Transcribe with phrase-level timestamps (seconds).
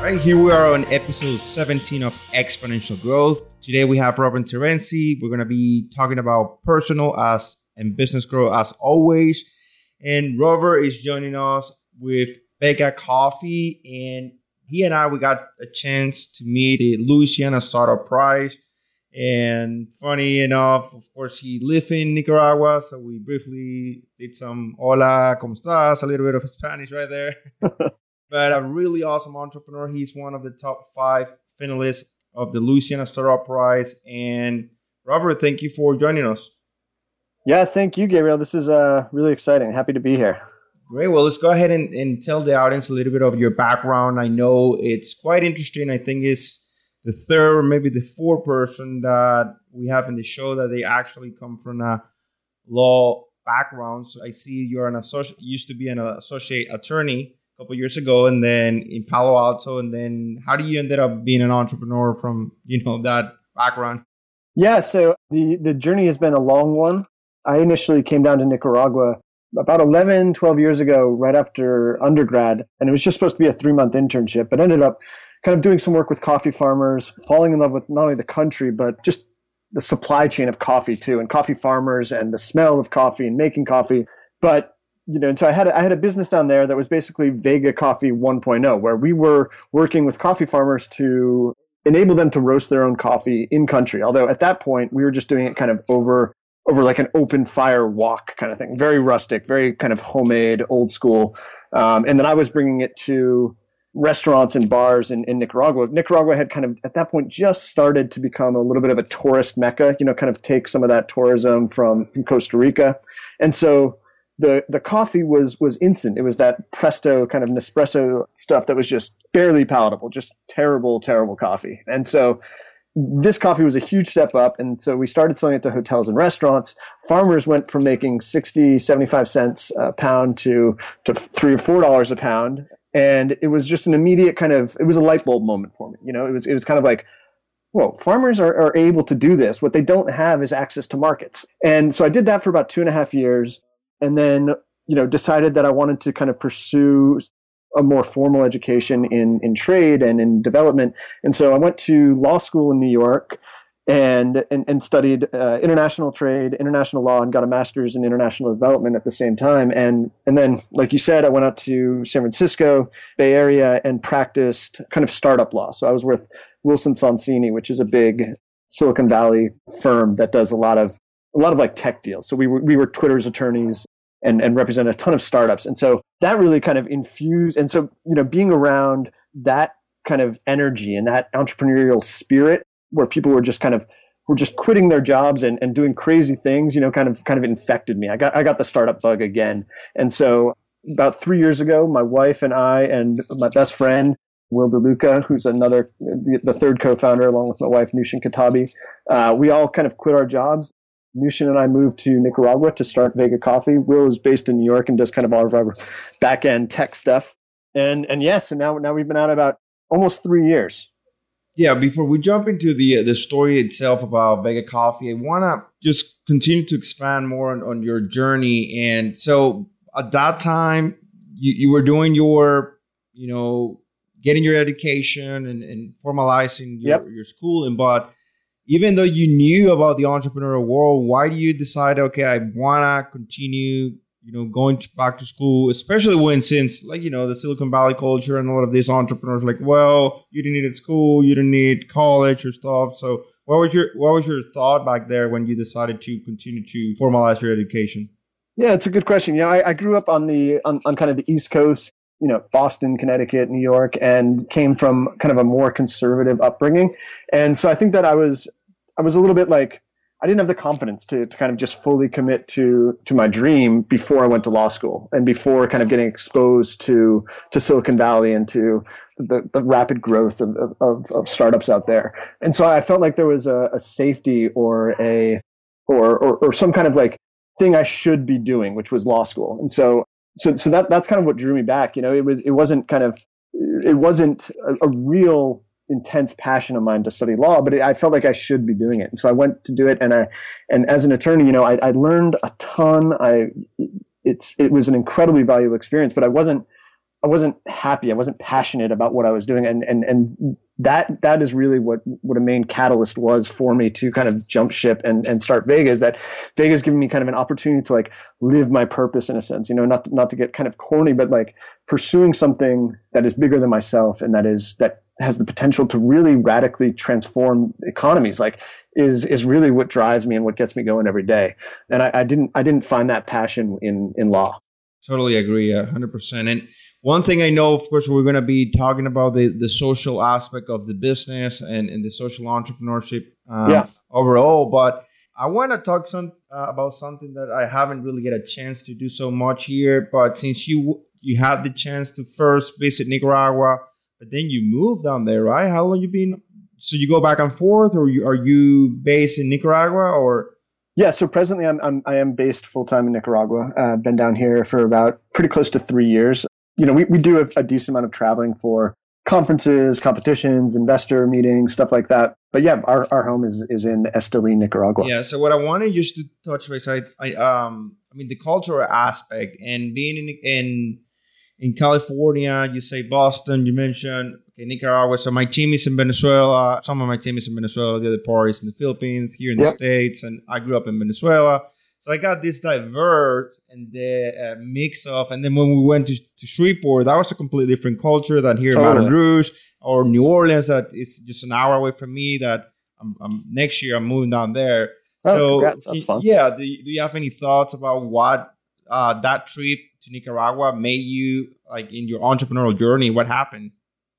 [0.00, 3.60] Right here we are on episode 17 of Exponential Growth.
[3.60, 5.18] Today we have Robert Terenzi.
[5.20, 9.44] We're going to be talking about personal as and business growth as always.
[10.02, 12.30] And Robert is joining us with
[12.60, 13.82] Vega Coffee.
[13.84, 14.32] And
[14.66, 18.56] he and I, we got a chance to meet the Louisiana Startup Prize.
[19.14, 22.80] And funny enough, of course, he lived in Nicaragua.
[22.80, 26.02] So we briefly did some hola, ¿cómo estás?
[26.02, 27.34] A little bit of Spanish right there.
[28.30, 29.88] but a really awesome entrepreneur.
[29.88, 33.96] He's one of the top five finalists of the Louisiana Startup Prize.
[34.08, 34.70] And
[35.04, 36.50] Robert, thank you for joining us.
[37.44, 38.38] Yeah, thank you, Gabriel.
[38.38, 39.72] This is uh, really exciting.
[39.72, 40.40] Happy to be here.
[40.88, 41.08] Great.
[41.08, 44.20] Well, let's go ahead and, and tell the audience a little bit of your background.
[44.20, 45.90] I know it's quite interesting.
[45.90, 46.66] I think it's
[47.04, 50.84] the third or maybe the fourth person that we have in the show that they
[50.84, 52.02] actually come from a
[52.68, 54.08] law background.
[54.08, 58.26] So I see you're an associate, used to be an associate attorney couple years ago
[58.26, 62.14] and then in Palo Alto and then how do you ended up being an entrepreneur
[62.14, 64.02] from you know that background?
[64.56, 67.04] Yeah so the the journey has been a long one.
[67.44, 69.16] I initially came down to Nicaragua
[69.58, 73.48] about 11 12 years ago right after undergrad and it was just supposed to be
[73.48, 74.98] a 3 month internship but ended up
[75.44, 78.24] kind of doing some work with coffee farmers falling in love with not only the
[78.24, 79.24] country but just
[79.72, 83.36] the supply chain of coffee too and coffee farmers and the smell of coffee and
[83.36, 84.06] making coffee.
[84.40, 84.74] But
[85.06, 86.88] you know, and so I had a, I had a business down there that was
[86.88, 92.40] basically Vega Coffee 1.0, where we were working with coffee farmers to enable them to
[92.40, 94.02] roast their own coffee in country.
[94.02, 96.34] Although at that point we were just doing it kind of over
[96.68, 100.62] over like an open fire walk kind of thing, very rustic, very kind of homemade,
[100.68, 101.36] old school.
[101.72, 103.56] Um, and then I was bringing it to
[103.94, 105.88] restaurants and bars in, in Nicaragua.
[105.90, 108.98] Nicaragua had kind of at that point just started to become a little bit of
[108.98, 112.56] a tourist mecca, you know, kind of take some of that tourism from, from Costa
[112.56, 112.98] Rica.
[113.40, 113.98] And so
[114.40, 116.18] the the coffee was was instant.
[116.18, 120.98] It was that presto kind of Nespresso stuff that was just barely palatable, just terrible,
[120.98, 121.82] terrible coffee.
[121.86, 122.40] And so
[122.96, 126.08] this coffee was a huge step up and so we started selling it to hotels
[126.08, 126.74] and restaurants
[127.06, 132.10] farmers went from making 60 75 cents a pound to to three or four dollars
[132.10, 135.44] a pound and it was just an immediate kind of it was a light bulb
[135.44, 137.06] moment for me you know it was it was kind of like
[137.72, 139.62] well, farmers are, are able to do this.
[139.62, 141.46] What they don't have is access to markets.
[141.64, 143.62] And so I did that for about two and a half years
[144.00, 144.50] and then
[144.86, 147.20] you know decided that I wanted to kind of pursue
[147.76, 150.94] a more formal education in in trade and in development.
[151.22, 153.38] And so I went to law school in New York
[153.86, 158.52] and and, and studied uh, international trade, international law, and got a master's in international
[158.52, 159.72] development at the same time.
[159.74, 164.02] And and then, like you said, I went out to San Francisco, Bay Area, and
[164.02, 165.72] practiced kind of startup law.
[165.72, 166.28] So I was with
[166.62, 168.24] Wilson Sonsini, which is a big
[168.68, 169.50] Silicon Valley
[169.80, 170.98] firm that does a lot of
[171.34, 172.28] a lot of like tech deals.
[172.28, 173.86] So we were, we were Twitter's attorneys
[174.22, 175.66] and, and represent a ton of startups.
[175.66, 177.56] And so that really kind of infused.
[177.56, 179.72] And so, you know, being around that
[180.06, 183.86] kind of energy and that entrepreneurial spirit where people were just kind of
[184.28, 187.38] were just quitting their jobs and, and doing crazy things, you know, kind of kind
[187.38, 188.08] of infected me.
[188.08, 189.66] I got I got the startup bug again.
[189.96, 190.54] And so
[190.92, 194.16] about three years ago, my wife and I and my best friend
[194.50, 198.68] Will DeLuca, who's another, the third co-founder, along with my wife Nushin Katabi.
[199.08, 200.72] Uh, we all kind of quit our jobs
[201.16, 203.78] Nushin and I moved to Nicaragua to start Vega Coffee.
[203.78, 205.74] Will is based in New York and does kind of all of our
[206.20, 207.34] back end tech stuff.
[207.74, 209.58] And and yeah, so now now we've been out about
[209.90, 210.90] almost three years.
[211.56, 215.42] Yeah, before we jump into the uh, the story itself about Vega Coffee, I want
[215.42, 218.88] to just continue to expand more on, on your journey.
[218.88, 220.96] And so at that time,
[221.34, 222.78] you, you were doing your,
[223.12, 223.80] you know,
[224.22, 227.06] getting your education and, and formalizing your, yep.
[227.10, 228.12] your schooling, but
[228.70, 232.84] even though you knew about the entrepreneurial world, why do you decide, okay, I want
[233.04, 237.26] to continue, you know, going to, back to school, especially when since like, you know,
[237.26, 240.76] the Silicon Valley culture and a lot of these entrepreneurs like, well, you didn't need
[240.76, 242.96] school, you didn't need college or stuff.
[242.96, 246.64] So what was your, what was your thought back there when you decided to continue
[246.64, 248.08] to formalize your education?
[248.56, 249.34] Yeah, it's a good question.
[249.34, 251.92] You know, I, I grew up on the, on, on kind of the East Coast
[252.20, 256.94] you know Boston, Connecticut, New York, and came from kind of a more conservative upbringing.
[257.32, 258.46] And so I think that I was
[259.00, 259.80] I was a little bit like
[260.22, 263.28] I didn't have the confidence to, to kind of just fully commit to to my
[263.28, 267.60] dream before I went to law school and before kind of getting exposed to to
[267.60, 268.84] Silicon Valley and to
[269.16, 272.14] the, the rapid growth of, of, of startups out there.
[272.42, 275.40] And so I felt like there was a, a safety or a
[275.88, 277.16] or, or or some kind of like
[277.58, 279.56] thing I should be doing, which was law school.
[279.60, 280.04] And so
[280.36, 281.96] so so that that's kind of what drew me back.
[281.96, 283.18] You know, it was it wasn't kind of
[283.54, 287.94] it wasn't a, a real intense passion of mine to study law, but it, I
[287.94, 289.10] felt like I should be doing it.
[289.10, 289.98] And so I went to do it.
[290.00, 290.28] And I,
[290.70, 293.12] and as an attorney, you know, I, I learned a ton.
[293.20, 293.48] I,
[294.24, 296.66] it's, it was an incredibly valuable experience, but I wasn't,
[297.22, 298.10] I wasn't happy.
[298.10, 301.78] I wasn't passionate about what I was doing, and and and that that is really
[301.78, 305.42] what what a main catalyst was for me to kind of jump ship and and
[305.42, 305.90] start Vega.
[305.90, 306.18] Is that
[306.56, 308.10] Vega's given me kind of an opportunity to like
[308.40, 309.68] live my purpose in a sense.
[309.68, 311.54] You know, not not to get kind of corny, but like
[311.86, 315.98] pursuing something that is bigger than myself and that is that has the potential to
[315.98, 318.40] really radically transform economies.
[318.40, 318.58] Like
[318.96, 321.54] is is really what drives me and what gets me going every day.
[321.88, 324.58] And I, I didn't I didn't find that passion in in law.
[325.06, 326.48] Totally agree, hundred percent.
[326.48, 326.68] And
[327.02, 330.22] one thing I know, of course, we're going to be talking about the, the social
[330.22, 333.86] aspect of the business and, and the social entrepreneurship um, yeah.
[334.10, 334.68] overall.
[334.70, 338.44] But I want to talk some uh, about something that I haven't really get a
[338.44, 340.06] chance to do so much here.
[340.12, 343.78] But since you you had the chance to first visit Nicaragua,
[344.20, 345.68] but then you move down there, right?
[345.68, 346.40] How long you been?
[346.78, 350.50] So you go back and forth, or you, are you based in Nicaragua, or?
[350.96, 353.70] Yeah, so presently I'm, I'm I am based full time in Nicaragua.
[353.76, 356.46] Uh, been down here for about pretty close to three years
[356.80, 358.94] you know, we, we do a, a decent amount of traveling for
[359.26, 362.34] conferences, competitions, investor meetings, stuff like that.
[362.52, 365.06] But yeah, our, our home is is in Esteli, Nicaragua.
[365.06, 365.20] Yeah.
[365.20, 368.82] So what I wanted just to touch base, I, I um I mean the cultural
[368.82, 371.00] aspect and being in in
[371.60, 375.18] in California, you say Boston, you mentioned okay, Nicaragua.
[375.18, 376.80] So my team is in Venezuela.
[376.82, 378.00] Some of my team is in Venezuela.
[378.00, 379.66] The other part is in the Philippines, here in yep.
[379.66, 381.62] the States, and I grew up in Venezuela.
[381.98, 386.06] So I got this diverse and the uh, mix of, and then when we went
[386.06, 388.90] to, to Shreveport, that was a completely different culture than here totally.
[388.90, 389.50] in Baton Rouge
[389.82, 390.66] or New Orleans.
[390.68, 392.38] That it's just an hour away from me.
[392.38, 394.92] That I'm, I'm next year I'm moving down there.
[395.26, 395.84] Oh, so congrats.
[395.84, 396.20] That's fun.
[396.22, 398.54] yeah, do, do you have any thoughts about what
[398.88, 403.10] uh, that trip to Nicaragua made you like in your entrepreneurial journey?
[403.10, 403.72] What happened?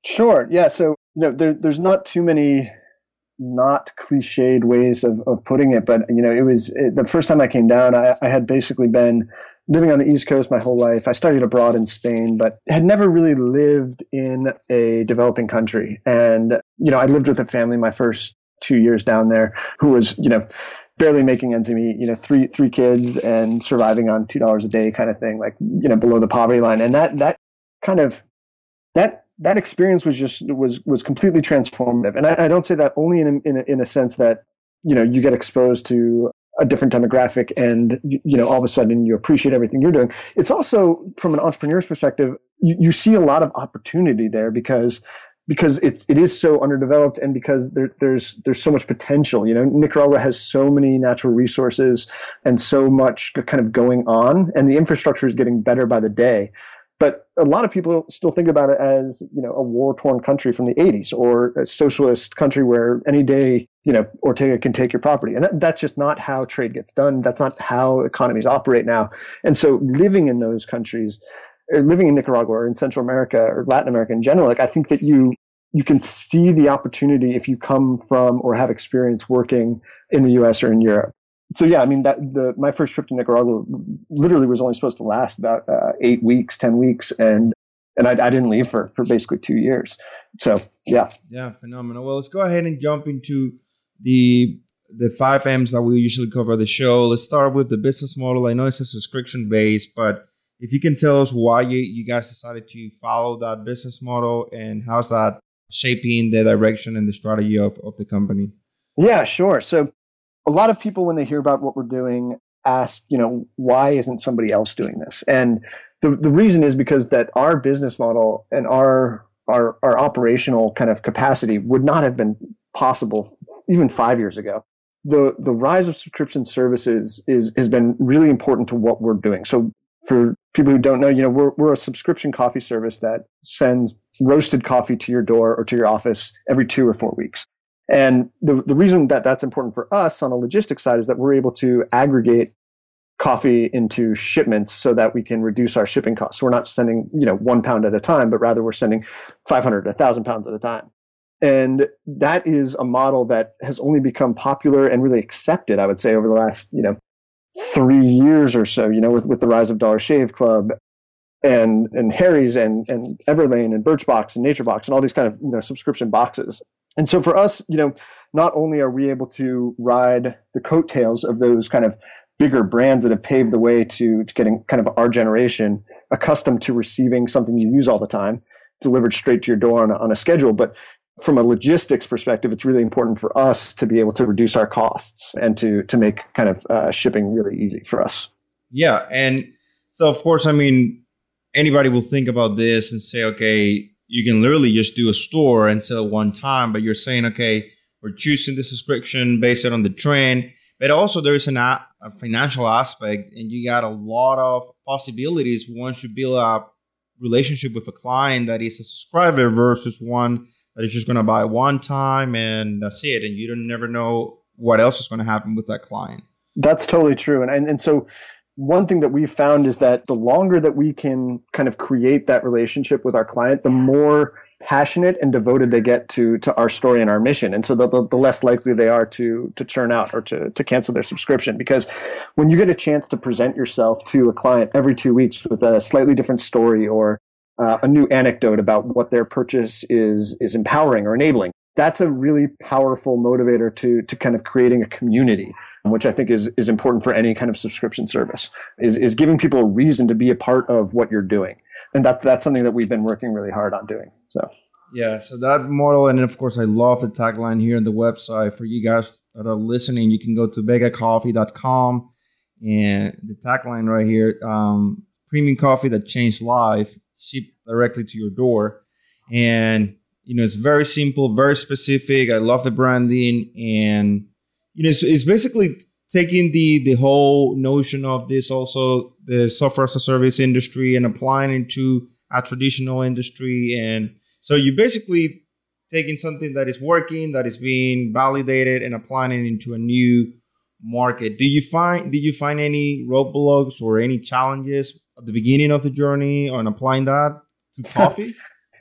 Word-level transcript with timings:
Sure. 0.04 0.48
Yeah. 0.50 0.68
So 0.68 0.96
you 1.14 1.22
know, 1.22 1.32
there, 1.32 1.54
there's 1.54 1.78
not 1.78 2.04
too 2.04 2.22
many 2.22 2.70
not 3.38 3.92
cliched 3.98 4.64
ways 4.64 5.04
of, 5.04 5.20
of 5.26 5.44
putting 5.44 5.72
it, 5.72 5.84
but 5.84 6.02
you 6.08 6.22
know, 6.22 6.30
it 6.30 6.42
was 6.42 6.70
it, 6.70 6.94
the 6.94 7.04
first 7.04 7.28
time 7.28 7.40
I 7.40 7.46
came 7.46 7.66
down, 7.66 7.94
I, 7.94 8.14
I 8.22 8.28
had 8.28 8.46
basically 8.46 8.88
been 8.88 9.28
living 9.68 9.90
on 9.90 9.98
the 9.98 10.06
East 10.06 10.26
Coast 10.26 10.50
my 10.50 10.58
whole 10.58 10.76
life. 10.76 11.06
I 11.06 11.12
studied 11.12 11.42
abroad 11.42 11.74
in 11.74 11.86
Spain, 11.86 12.36
but 12.36 12.58
had 12.68 12.84
never 12.84 13.08
really 13.08 13.34
lived 13.34 14.02
in 14.12 14.52
a 14.70 15.04
developing 15.04 15.48
country. 15.48 16.00
And, 16.04 16.60
you 16.78 16.90
know, 16.90 16.98
I 16.98 17.06
lived 17.06 17.28
with 17.28 17.40
a 17.40 17.44
family 17.44 17.76
my 17.76 17.90
first 17.90 18.36
two 18.60 18.78
years 18.78 19.04
down 19.04 19.28
there 19.28 19.54
who 19.78 19.90
was, 19.90 20.16
you 20.18 20.28
know, 20.28 20.46
barely 20.98 21.22
making 21.22 21.54
ends 21.54 21.68
meet, 21.68 21.96
you 21.98 22.06
know, 22.06 22.14
three, 22.14 22.46
three 22.46 22.70
kids 22.70 23.16
and 23.16 23.62
surviving 23.62 24.08
on 24.08 24.26
$2 24.26 24.64
a 24.64 24.68
day 24.68 24.90
kind 24.90 25.10
of 25.10 25.18
thing, 25.18 25.38
like, 25.38 25.54
you 25.60 25.88
know, 25.88 25.96
below 25.96 26.18
the 26.18 26.28
poverty 26.28 26.60
line. 26.60 26.80
And 26.80 26.94
that, 26.94 27.16
that 27.16 27.36
kind 27.84 27.98
of, 27.98 28.22
that 28.94 29.22
that 29.38 29.56
experience 29.56 30.04
was 30.04 30.18
just 30.18 30.42
was 30.52 30.80
was 30.84 31.02
completely 31.02 31.40
transformative. 31.40 32.16
And 32.16 32.26
I, 32.26 32.44
I 32.44 32.48
don't 32.48 32.64
say 32.64 32.74
that 32.76 32.92
only 32.96 33.20
in 33.20 33.26
a, 33.26 33.48
in 33.48 33.56
a, 33.56 33.62
in 33.72 33.80
a 33.80 33.86
sense 33.86 34.16
that 34.16 34.44
you 34.82 34.94
know 34.94 35.02
you 35.02 35.20
get 35.20 35.32
exposed 35.32 35.86
to 35.86 36.30
a 36.60 36.64
different 36.64 36.92
demographic 36.92 37.50
and 37.56 37.98
you 38.04 38.36
know 38.36 38.46
all 38.46 38.58
of 38.58 38.64
a 38.64 38.68
sudden 38.68 39.06
you 39.06 39.14
appreciate 39.14 39.54
everything 39.54 39.80
you're 39.80 39.90
doing 39.90 40.12
it's 40.36 40.50
also 40.50 41.02
from 41.16 41.32
an 41.32 41.40
entrepreneur's 41.40 41.86
perspective 41.86 42.36
you, 42.60 42.76
you 42.78 42.92
see 42.92 43.14
a 43.14 43.20
lot 43.20 43.42
of 43.42 43.50
opportunity 43.54 44.28
there 44.28 44.50
because 44.50 45.00
because 45.48 45.78
it's 45.78 46.04
it 46.08 46.18
is 46.18 46.38
so 46.38 46.60
underdeveloped 46.62 47.18
and 47.18 47.34
because 47.34 47.70
there, 47.72 47.94
there's 48.00 48.36
there's 48.44 48.62
so 48.62 48.70
much 48.70 48.86
potential 48.86 49.46
you 49.46 49.52
know 49.52 49.64
nicaragua 49.64 50.18
has 50.18 50.40
so 50.40 50.70
many 50.70 50.98
natural 50.98 51.32
resources 51.32 52.06
and 52.44 52.60
so 52.60 52.88
much 52.88 53.32
kind 53.46 53.60
of 53.60 53.72
going 53.72 54.06
on 54.06 54.52
and 54.54 54.68
the 54.68 54.76
infrastructure 54.76 55.26
is 55.26 55.34
getting 55.34 55.60
better 55.60 55.84
by 55.84 55.98
the 55.98 56.08
day 56.08 56.50
but 57.02 57.26
a 57.36 57.42
lot 57.44 57.64
of 57.64 57.72
people 57.72 58.04
still 58.08 58.30
think 58.30 58.46
about 58.46 58.70
it 58.70 58.78
as, 58.78 59.24
you 59.34 59.42
know, 59.42 59.52
a 59.54 59.62
war-torn 59.62 60.20
country 60.20 60.52
from 60.52 60.66
the 60.66 60.74
80s 60.74 61.12
or 61.12 61.52
a 61.58 61.66
socialist 61.66 62.36
country 62.36 62.62
where 62.62 63.02
any 63.08 63.24
day, 63.24 63.66
you 63.82 63.92
know, 63.92 64.06
Ortega 64.22 64.56
can 64.56 64.72
take 64.72 64.92
your 64.92 65.00
property. 65.00 65.34
And 65.34 65.42
that, 65.42 65.58
that's 65.58 65.80
just 65.80 65.98
not 65.98 66.20
how 66.20 66.44
trade 66.44 66.74
gets 66.74 66.92
done. 66.92 67.20
That's 67.20 67.40
not 67.40 67.60
how 67.60 68.02
economies 68.02 68.46
operate 68.46 68.86
now. 68.86 69.10
And 69.42 69.58
so 69.58 69.80
living 69.82 70.28
in 70.28 70.38
those 70.38 70.64
countries, 70.64 71.18
living 71.80 72.08
in 72.08 72.14
Nicaragua 72.14 72.58
or 72.58 72.66
in 72.66 72.74
Central 72.74 73.04
America 73.04 73.38
or 73.38 73.64
Latin 73.66 73.88
America 73.88 74.12
in 74.12 74.22
general, 74.22 74.46
like 74.48 74.60
I 74.60 74.66
think 74.66 74.88
that 74.88 75.02
you 75.02 75.34
you 75.72 75.84
can 75.84 76.00
see 76.00 76.52
the 76.52 76.68
opportunity 76.68 77.34
if 77.34 77.48
you 77.48 77.56
come 77.56 77.96
from 77.96 78.40
or 78.42 78.54
have 78.54 78.68
experience 78.68 79.28
working 79.28 79.80
in 80.10 80.22
the 80.22 80.32
US 80.32 80.62
or 80.62 80.70
in 80.70 80.82
Europe 80.82 81.14
so 81.54 81.64
yeah, 81.64 81.82
I 81.82 81.86
mean 81.86 82.02
that 82.02 82.18
the 82.32 82.54
my 82.56 82.72
first 82.72 82.94
trip 82.94 83.08
to 83.08 83.14
Nicaragua 83.14 83.62
literally 84.10 84.46
was 84.46 84.60
only 84.60 84.74
supposed 84.74 84.96
to 84.98 85.02
last 85.02 85.38
about 85.38 85.68
uh, 85.68 85.92
eight 86.00 86.22
weeks, 86.22 86.56
ten 86.56 86.78
weeks, 86.78 87.10
and 87.12 87.52
and 87.96 88.08
I, 88.08 88.12
I, 88.12 88.30
didn't 88.30 88.48
leave 88.48 88.68
for 88.68 88.90
for 88.96 89.04
basically 89.04 89.38
two 89.38 89.56
years. 89.56 89.96
So 90.40 90.54
yeah, 90.86 91.10
yeah, 91.28 91.52
phenomenal. 91.60 92.04
Well, 92.04 92.16
let's 92.16 92.28
go 92.28 92.40
ahead 92.40 92.64
and 92.64 92.80
jump 92.80 93.06
into 93.06 93.52
the 94.00 94.58
the 94.88 95.10
five 95.10 95.46
M's 95.46 95.72
that 95.72 95.82
we 95.82 95.98
usually 95.98 96.30
cover 96.30 96.56
the 96.56 96.66
show. 96.66 97.06
Let's 97.06 97.24
start 97.24 97.54
with 97.54 97.68
the 97.68 97.76
business 97.76 98.16
model. 98.16 98.46
I 98.46 98.54
know 98.54 98.66
it's 98.66 98.80
a 98.80 98.84
subscription 98.84 99.48
base, 99.48 99.86
but 99.86 100.28
if 100.62 100.72
you 100.72 100.80
can 100.80 100.94
tell 100.94 101.20
us 101.20 101.32
why 101.32 101.60
you, 101.60 101.78
you 101.78 102.06
guys 102.06 102.28
decided 102.28 102.68
to 102.68 102.88
follow 103.00 103.36
that 103.40 103.64
business 103.64 104.00
model 104.00 104.48
and 104.52 104.84
how's 104.86 105.08
that 105.08 105.40
shaping 105.70 106.30
the 106.30 106.44
direction 106.44 106.96
and 106.96 107.08
the 107.08 107.12
strategy 107.12 107.58
of, 107.58 107.76
of 107.82 107.96
the 107.96 108.04
company? 108.04 108.52
Yeah, 108.96 109.24
sure. 109.24 109.60
So 109.60 109.90
a 110.46 110.50
lot 110.52 110.70
of 110.70 110.78
people 110.78 111.04
when 111.04 111.16
they 111.16 111.24
hear 111.24 111.40
about 111.40 111.62
what 111.62 111.76
we're 111.76 111.82
doing 111.82 112.38
ask 112.64 113.02
you 113.08 113.18
know 113.18 113.44
why 113.56 113.90
isn't 113.90 114.20
somebody 114.20 114.52
else 114.52 114.72
doing 114.72 115.00
this 115.00 115.24
and 115.24 115.64
the, 116.00 116.10
the 116.14 116.30
reason 116.30 116.62
is 116.62 116.76
because 116.76 117.08
that 117.08 117.28
our 117.34 117.56
business 117.56 117.98
model 117.98 118.46
and 118.52 118.68
our 118.68 119.26
our 119.48 119.78
our 119.82 119.98
operational 119.98 120.72
kind 120.74 120.88
of 120.88 121.02
capacity 121.02 121.58
would 121.58 121.82
not 121.82 122.04
have 122.04 122.16
been 122.16 122.36
possible 122.72 123.36
even 123.68 123.88
five 123.88 124.20
years 124.20 124.36
ago 124.36 124.64
the 125.04 125.34
the 125.40 125.50
rise 125.50 125.88
of 125.88 125.96
subscription 125.96 126.44
services 126.44 127.20
is 127.26 127.52
has 127.56 127.68
been 127.68 127.96
really 127.98 128.30
important 128.30 128.68
to 128.68 128.76
what 128.76 129.02
we're 129.02 129.14
doing 129.14 129.44
so 129.44 129.72
for 130.06 130.36
people 130.54 130.72
who 130.72 130.78
don't 130.78 131.00
know 131.00 131.08
you 131.08 131.22
know 131.22 131.30
we're, 131.30 131.50
we're 131.56 131.72
a 131.72 131.76
subscription 131.76 132.32
coffee 132.32 132.60
service 132.60 132.98
that 132.98 133.26
sends 133.42 133.94
roasted 134.20 134.64
coffee 134.64 134.96
to 134.96 135.12
your 135.12 135.22
door 135.22 135.54
or 135.54 135.64
to 135.64 135.76
your 135.76 135.86
office 135.86 136.32
every 136.48 136.66
two 136.66 136.86
or 136.86 136.94
four 136.94 137.14
weeks 137.16 137.46
and 137.88 138.30
the, 138.40 138.62
the 138.66 138.74
reason 138.74 139.08
that 139.08 139.24
that's 139.24 139.42
important 139.42 139.74
for 139.74 139.92
us 139.92 140.22
on 140.22 140.32
a 140.32 140.36
logistics 140.36 140.82
side 140.82 140.98
is 140.98 141.06
that 141.06 141.18
we're 141.18 141.34
able 141.34 141.52
to 141.52 141.84
aggregate 141.92 142.50
coffee 143.18 143.70
into 143.72 144.14
shipments 144.14 144.72
so 144.72 144.94
that 144.94 145.14
we 145.14 145.22
can 145.22 145.42
reduce 145.42 145.76
our 145.76 145.86
shipping 145.86 146.16
costs. 146.16 146.40
So 146.40 146.46
we're 146.46 146.50
not 146.50 146.66
sending, 146.66 147.08
you 147.12 147.24
know, 147.24 147.36
one 147.36 147.62
pound 147.62 147.84
at 147.84 147.94
a 147.94 148.00
time, 148.00 148.30
but 148.30 148.38
rather 148.38 148.62
we're 148.62 148.72
sending 148.72 149.04
500, 149.48 149.84
1,000 149.84 150.24
pounds 150.24 150.48
at 150.48 150.54
a 150.54 150.58
time. 150.58 150.90
And 151.40 151.86
that 152.06 152.46
is 152.46 152.74
a 152.76 152.84
model 152.84 153.24
that 153.26 153.54
has 153.62 153.78
only 153.78 154.00
become 154.00 154.34
popular 154.34 154.88
and 154.88 155.02
really 155.02 155.18
accepted, 155.18 155.78
I 155.78 155.86
would 155.86 156.00
say, 156.00 156.14
over 156.14 156.26
the 156.26 156.34
last, 156.34 156.68
you 156.72 156.82
know, 156.82 156.96
three 157.72 158.06
years 158.06 158.56
or 158.56 158.64
so, 158.64 158.88
you 158.88 159.00
know, 159.00 159.10
with, 159.10 159.26
with 159.26 159.40
the 159.40 159.46
rise 159.46 159.70
of 159.70 159.78
Dollar 159.78 159.98
Shave 159.98 160.32
Club 160.32 160.72
and 161.42 161.88
and 161.92 162.12
Harry's 162.12 162.56
and 162.56 162.88
and 162.88 163.20
Everlane 163.28 163.74
and 163.74 163.84
Birchbox 163.84 164.36
and 164.36 164.44
NatureBox 164.44 164.86
and 164.86 164.94
all 164.94 165.00
these 165.00 165.12
kind 165.12 165.26
of 165.26 165.38
you 165.40 165.50
know 165.50 165.60
subscription 165.60 166.10
boxes. 166.10 166.62
And 166.96 167.08
so 167.08 167.22
for 167.22 167.36
us, 167.36 167.62
you 167.68 167.78
know, 167.78 167.94
not 168.34 168.52
only 168.54 168.80
are 168.80 168.90
we 168.90 169.08
able 169.08 169.26
to 169.28 169.74
ride 169.78 170.36
the 170.52 170.60
coattails 170.60 171.24
of 171.24 171.38
those 171.38 171.68
kind 171.68 171.86
of 171.86 171.96
bigger 172.38 172.62
brands 172.62 173.02
that 173.02 173.10
have 173.10 173.22
paved 173.22 173.50
the 173.50 173.58
way 173.58 173.82
to, 173.82 174.24
to 174.24 174.34
getting 174.34 174.62
kind 174.68 174.86
of 174.86 174.92
our 174.98 175.08
generation 175.08 175.82
accustomed 176.10 176.60
to 176.60 176.74
receiving 176.74 177.28
something 177.28 177.56
you 177.56 177.72
use 177.72 177.88
all 177.88 177.98
the 177.98 178.06
time 178.06 178.42
delivered 178.82 179.14
straight 179.14 179.42
to 179.42 179.50
your 179.50 179.56
door 179.56 179.82
on 179.82 179.90
on 179.90 180.12
a 180.12 180.16
schedule, 180.16 180.52
but 180.52 180.74
from 181.20 181.38
a 181.38 181.42
logistics 181.42 182.06
perspective, 182.06 182.52
it's 182.52 182.64
really 182.64 182.82
important 182.82 183.18
for 183.18 183.36
us 183.36 183.74
to 183.74 183.86
be 183.86 184.00
able 184.00 184.12
to 184.12 184.26
reduce 184.26 184.56
our 184.56 184.66
costs 184.66 185.34
and 185.40 185.56
to 185.58 185.82
to 185.84 185.96
make 185.96 186.32
kind 186.34 186.48
of 186.48 186.66
uh, 186.70 186.90
shipping 186.90 187.34
really 187.34 187.56
easy 187.56 187.80
for 187.80 188.00
us. 188.00 188.28
Yeah, 188.70 189.06
and 189.10 189.52
so 189.92 190.08
of 190.08 190.18
course, 190.22 190.46
I 190.46 190.52
mean, 190.52 191.04
anybody 191.54 191.88
will 191.88 192.00
think 192.02 192.28
about 192.28 192.56
this 192.56 192.92
and 192.92 193.00
say, 193.00 193.22
okay, 193.24 193.90
you 194.08 194.24
can 194.24 194.42
literally 194.42 194.72
just 194.72 194.96
do 194.96 195.08
a 195.08 195.14
store 195.14 195.68
and 195.68 195.84
sell 195.84 196.08
one 196.08 196.32
time, 196.32 196.72
but 196.72 196.82
you're 196.82 196.94
saying, 196.94 197.24
okay, 197.26 197.70
we're 198.02 198.12
choosing 198.12 198.56
the 198.56 198.64
subscription 198.64 199.40
based 199.40 199.64
on 199.64 199.82
the 199.82 199.90
trend. 199.90 200.50
But 200.78 200.90
also 200.90 201.20
there's 201.20 201.46
an, 201.46 201.56
a 201.56 201.86
financial 202.18 202.66
aspect 202.66 203.32
and 203.34 203.50
you 203.50 203.68
got 203.68 203.84
a 203.84 203.88
lot 203.88 204.38
of 204.38 204.74
possibilities 204.86 205.66
once 205.68 206.02
you 206.02 206.08
build 206.08 206.36
a 206.38 206.64
relationship 207.20 207.72
with 207.72 207.86
a 207.86 207.92
client 207.92 208.48
that 208.48 208.60
is 208.60 208.80
a 208.80 208.84
subscriber 208.84 209.48
versus 209.48 209.98
one 210.00 210.48
that 210.76 210.84
is 210.84 210.92
just 210.92 211.06
going 211.06 211.16
to 211.16 211.22
buy 211.22 211.44
one 211.44 211.78
time 211.80 212.34
and 212.34 212.82
that's 212.82 213.04
it. 213.04 213.22
And 213.22 213.36
you 213.36 213.48
don't 213.48 213.66
never 213.66 213.88
know 213.88 214.38
what 214.56 214.80
else 214.80 215.00
is 215.00 215.08
going 215.08 215.18
to 215.18 215.24
happen 215.24 215.54
with 215.54 215.66
that 215.66 215.82
client. 215.82 216.24
That's 216.56 216.86
totally 216.86 217.14
true. 217.14 217.42
And, 217.42 217.50
and, 217.50 217.68
and 217.68 217.80
so 217.80 218.06
one 218.56 218.86
thing 218.86 219.00
that 219.00 219.08
we've 219.08 219.32
found 219.32 219.66
is 219.66 219.78
that 219.78 220.06
the 220.06 220.14
longer 220.14 220.60
that 220.60 220.76
we 220.76 220.92
can 220.92 221.40
kind 221.52 221.68
of 221.68 221.78
create 221.78 222.26
that 222.26 222.44
relationship 222.44 223.04
with 223.04 223.14
our 223.14 223.24
client, 223.24 223.62
the 223.62 223.70
more 223.70 224.34
passionate 224.62 225.16
and 225.20 225.32
devoted 225.32 225.70
they 225.70 225.80
get 225.80 226.08
to 226.08 226.38
to 226.38 226.54
our 226.54 226.68
story 226.68 227.00
and 227.00 227.10
our 227.10 227.18
mission 227.18 227.52
and 227.52 227.64
so 227.64 227.74
the, 227.74 227.88
the, 227.88 228.06
the, 228.08 228.16
less 228.16 228.44
likely 228.44 228.72
they 228.72 228.86
are 228.86 229.04
to 229.04 229.52
to 229.56 229.64
churn 229.64 229.90
out 229.90 230.14
or 230.14 230.20
to 230.20 230.50
to 230.50 230.62
cancel 230.62 230.94
their 230.94 231.02
subscription 231.02 231.58
because 231.58 231.88
when 232.36 232.48
you 232.48 232.56
get 232.56 232.70
a 232.70 232.74
chance 232.74 233.08
to 233.08 233.16
present 233.16 233.56
yourself 233.56 234.04
to 234.04 234.28
a 234.28 234.32
client 234.32 234.70
every 234.72 234.94
two 234.94 235.12
weeks 235.12 235.44
with 235.46 235.64
a 235.64 235.80
slightly 235.80 236.14
different 236.14 236.40
story 236.40 236.86
or 236.86 237.18
uh, 237.62 237.78
a 237.82 237.88
new 237.88 238.06
anecdote 238.08 238.58
about 238.58 238.94
what 238.94 239.10
their 239.10 239.24
purchase 239.24 239.84
is 239.88 240.36
is 240.40 240.54
empowering 240.54 241.06
or 241.06 241.14
enabling. 241.14 241.52
That's 241.74 242.00
a 242.00 242.10
really 242.10 242.48
powerful 242.60 243.18
motivator 243.18 243.74
to 243.76 244.02
to 244.02 244.16
kind 244.16 244.34
of 244.34 244.44
creating 244.44 244.82
a 244.82 244.86
community 244.86 245.54
which 245.84 246.06
i 246.06 246.12
think 246.12 246.30
is 246.30 246.48
is 246.56 246.68
important 246.68 247.02
for 247.02 247.12
any 247.12 247.34
kind 247.34 247.50
of 247.50 247.56
subscription 247.56 248.06
service 248.06 248.50
is 248.78 248.96
is 248.96 249.14
giving 249.14 249.38
people 249.38 249.60
a 249.60 249.64
reason 249.64 250.06
to 250.08 250.14
be 250.14 250.30
a 250.30 250.34
part 250.34 250.68
of 250.68 250.94
what 250.94 251.10
you're 251.10 251.22
doing. 251.22 251.56
And 251.94 252.04
that 252.04 252.20
that's 252.20 252.44
something 252.44 252.64
that 252.64 252.72
we've 252.72 252.88
been 252.88 253.04
working 253.04 253.32
really 253.32 253.50
hard 253.50 253.74
on 253.74 253.86
doing 253.86 254.10
so. 254.28 254.48
Yeah 254.94 255.18
so 255.18 255.38
that 255.38 255.68
model 255.68 256.08
and 256.08 256.20
of 256.20 256.36
course 256.38 256.58
i 256.58 256.64
love 256.64 257.00
the 257.00 257.08
tagline 257.08 257.60
here 257.60 257.76
on 257.76 257.84
the 257.84 257.92
website 257.92 258.56
for 258.56 258.64
you 258.64 258.82
guys 258.84 259.20
that 259.34 259.46
are 259.46 259.54
listening. 259.54 260.10
You 260.10 260.18
can 260.18 260.34
go 260.34 260.46
to 260.46 260.62
vegacoffee.com 260.62 262.10
and 262.62 263.18
the 263.22 263.34
tagline 263.34 263.88
right 263.88 264.06
here 264.06 264.38
um, 264.44 265.02
premium 265.28 265.56
coffee 265.56 265.88
that 265.88 266.06
changed 266.06 266.42
life 266.42 266.94
shipped 267.22 267.50
directly 267.66 268.04
to 268.04 268.18
your 268.18 268.30
door 268.30 268.82
and 269.30 269.94
you 270.24 270.36
know, 270.36 270.44
it's 270.44 270.54
very 270.54 270.86
simple, 270.86 271.34
very 271.34 271.56
specific. 271.56 272.30
I 272.30 272.36
love 272.36 272.64
the 272.64 272.70
branding, 272.70 273.52
and 273.56 274.26
you 274.74 274.84
know, 274.84 274.90
it's, 274.90 275.02
it's 275.02 275.24
basically 275.24 275.68
taking 276.10 276.52
the 276.52 276.82
the 276.84 276.94
whole 276.94 277.56
notion 277.56 278.04
of 278.04 278.28
this 278.28 278.50
also 278.50 279.16
the 279.24 279.48
software 279.50 279.84
as 279.84 279.96
a 279.96 280.00
service 280.00 280.38
industry 280.38 280.94
and 280.96 281.06
applying 281.06 281.50
it 281.50 281.70
to 281.70 282.08
a 282.32 282.42
traditional 282.42 283.02
industry, 283.02 283.78
and 283.78 284.14
so 284.40 284.54
you're 284.54 284.76
basically 284.76 285.42
taking 285.90 286.16
something 286.16 286.54
that 286.54 286.68
is 286.68 286.80
working, 286.80 287.32
that 287.32 287.46
is 287.46 287.58
being 287.58 288.12
validated, 288.14 288.82
and 288.82 288.94
applying 288.94 289.32
it 289.32 289.46
into 289.46 289.74
a 289.74 289.78
new 289.78 290.32
market. 290.84 291.36
Do 291.36 291.44
you 291.44 291.60
find 291.60 292.12
did 292.12 292.22
you 292.22 292.32
find 292.32 292.60
any 292.60 293.04
roadblocks 293.08 293.82
or 293.82 293.98
any 293.98 294.18
challenges 294.18 294.98
the 295.24 295.32
beginning 295.32 295.70
of 295.70 295.82
the 295.82 295.90
journey 295.90 296.48
on 296.48 296.66
applying 296.66 297.04
that 297.06 297.40
to 297.74 297.82
coffee? 297.94 298.34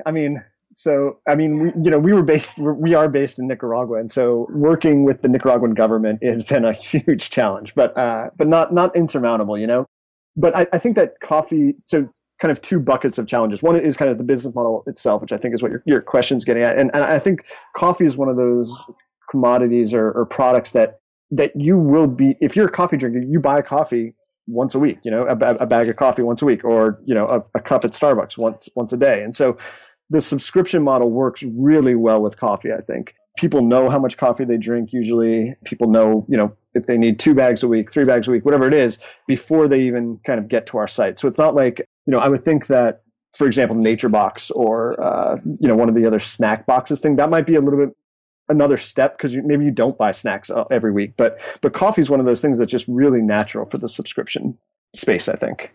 I 0.05 0.11
mean, 0.11 0.43
so 0.75 1.19
I 1.27 1.35
mean, 1.35 1.59
we, 1.59 1.71
you 1.83 1.91
know, 1.91 1.99
we 1.99 2.13
were 2.13 2.23
based, 2.23 2.57
we 2.57 2.93
are 2.93 3.09
based 3.09 3.39
in 3.39 3.47
Nicaragua, 3.47 3.99
and 3.99 4.11
so 4.11 4.47
working 4.51 5.03
with 5.03 5.21
the 5.21 5.27
Nicaraguan 5.27 5.73
government 5.73 6.23
has 6.23 6.43
been 6.51 6.65
a 6.65 6.73
huge 6.73 7.29
challenge, 7.29 7.75
but 7.75 7.97
uh, 7.97 8.29
but 8.37 8.47
not 8.47 8.73
not 8.73 8.95
insurmountable, 8.95 9.57
you 9.57 9.67
know. 9.67 9.85
But 10.37 10.55
I, 10.55 10.67
I 10.71 10.77
think 10.77 10.95
that 10.95 11.19
coffee, 11.21 11.75
so 11.85 12.07
kind 12.39 12.51
of 12.51 12.61
two 12.61 12.79
buckets 12.79 13.17
of 13.17 13.27
challenges. 13.27 13.61
One 13.61 13.75
is 13.75 13.97
kind 13.97 14.09
of 14.09 14.17
the 14.17 14.23
business 14.23 14.55
model 14.55 14.83
itself, 14.87 15.21
which 15.21 15.33
I 15.33 15.37
think 15.37 15.53
is 15.53 15.61
what 15.61 15.71
your 15.71 15.83
your 15.85 16.01
question's 16.01 16.45
getting 16.45 16.63
at, 16.63 16.77
and, 16.77 16.89
and 16.93 17.03
I 17.03 17.19
think 17.19 17.45
coffee 17.75 18.05
is 18.05 18.17
one 18.17 18.29
of 18.29 18.37
those 18.37 18.73
commodities 19.29 19.93
or, 19.93 20.11
or 20.11 20.25
products 20.25 20.71
that 20.71 20.99
that 21.31 21.51
you 21.55 21.77
will 21.77 22.07
be 22.07 22.35
if 22.41 22.55
you're 22.55 22.67
a 22.67 22.71
coffee 22.71 22.97
drinker, 22.97 23.19
you 23.19 23.39
buy 23.39 23.61
coffee 23.61 24.13
once 24.47 24.75
a 24.75 24.79
week, 24.79 24.99
you 25.03 25.11
know, 25.11 25.25
a, 25.27 25.35
a 25.35 25.65
bag 25.65 25.87
of 25.87 25.95
coffee 25.95 26.23
once 26.23 26.41
a 26.41 26.45
week, 26.45 26.63
or 26.63 26.99
you 27.05 27.13
know, 27.13 27.25
a, 27.27 27.43
a 27.55 27.61
cup 27.61 27.85
at 27.85 27.91
Starbucks 27.91 28.37
once 28.37 28.69
once 28.75 28.93
a 28.93 28.97
day, 28.97 29.23
and 29.23 29.35
so 29.35 29.57
the 30.09 30.21
subscription 30.21 30.83
model 30.83 31.09
works 31.09 31.41
really 31.43 31.95
well 31.95 32.21
with 32.21 32.37
coffee, 32.37 32.71
I 32.73 32.81
think. 32.81 33.15
People 33.37 33.61
know 33.61 33.89
how 33.89 33.97
much 33.97 34.17
coffee 34.17 34.43
they 34.43 34.57
drink 34.57 34.91
usually. 34.91 35.55
People 35.63 35.89
know, 35.89 36.25
you 36.27 36.35
know, 36.35 36.53
if 36.73 36.85
they 36.85 36.97
need 36.97 37.17
two 37.17 37.33
bags 37.33 37.63
a 37.63 37.67
week, 37.69 37.89
three 37.89 38.03
bags 38.03 38.27
a 38.27 38.31
week, 38.31 38.43
whatever 38.43 38.67
it 38.67 38.73
is, 38.73 38.99
before 39.25 39.69
they 39.69 39.81
even 39.83 40.19
kind 40.25 40.37
of 40.37 40.49
get 40.49 40.65
to 40.67 40.77
our 40.77 40.87
site. 40.87 41.17
So 41.17 41.29
it's 41.29 41.37
not 41.37 41.55
like, 41.55 41.79
you 42.05 42.11
know, 42.11 42.19
I 42.19 42.27
would 42.27 42.43
think 42.43 42.67
that, 42.67 43.03
for 43.37 43.47
example, 43.47 43.77
Nature 43.77 44.09
Box 44.09 44.51
or, 44.51 45.01
uh, 45.01 45.37
you 45.45 45.69
know, 45.69 45.77
one 45.77 45.87
of 45.87 45.95
the 45.95 46.05
other 46.05 46.19
snack 46.19 46.65
boxes 46.65 46.99
thing, 46.99 47.15
that 47.15 47.29
might 47.29 47.45
be 47.45 47.55
a 47.55 47.61
little 47.61 47.79
bit 47.79 47.95
another 48.49 48.77
step 48.77 49.17
because 49.17 49.35
maybe 49.35 49.65
you 49.65 49.71
don't 49.71 49.97
buy 49.97 50.11
snacks 50.11 50.49
uh, 50.49 50.65
every 50.71 50.91
week. 50.91 51.13
But, 51.17 51.39
but 51.61 51.73
coffee 51.73 52.01
is 52.01 52.09
one 52.09 52.19
of 52.19 52.25
those 52.25 52.41
things 52.41 52.57
that's 52.57 52.71
just 52.71 52.87
really 52.87 53.21
natural 53.21 53.65
for 53.65 53.77
the 53.77 53.87
subscription 53.87 54.57
space, 54.93 55.29
I 55.29 55.35
think. 55.35 55.73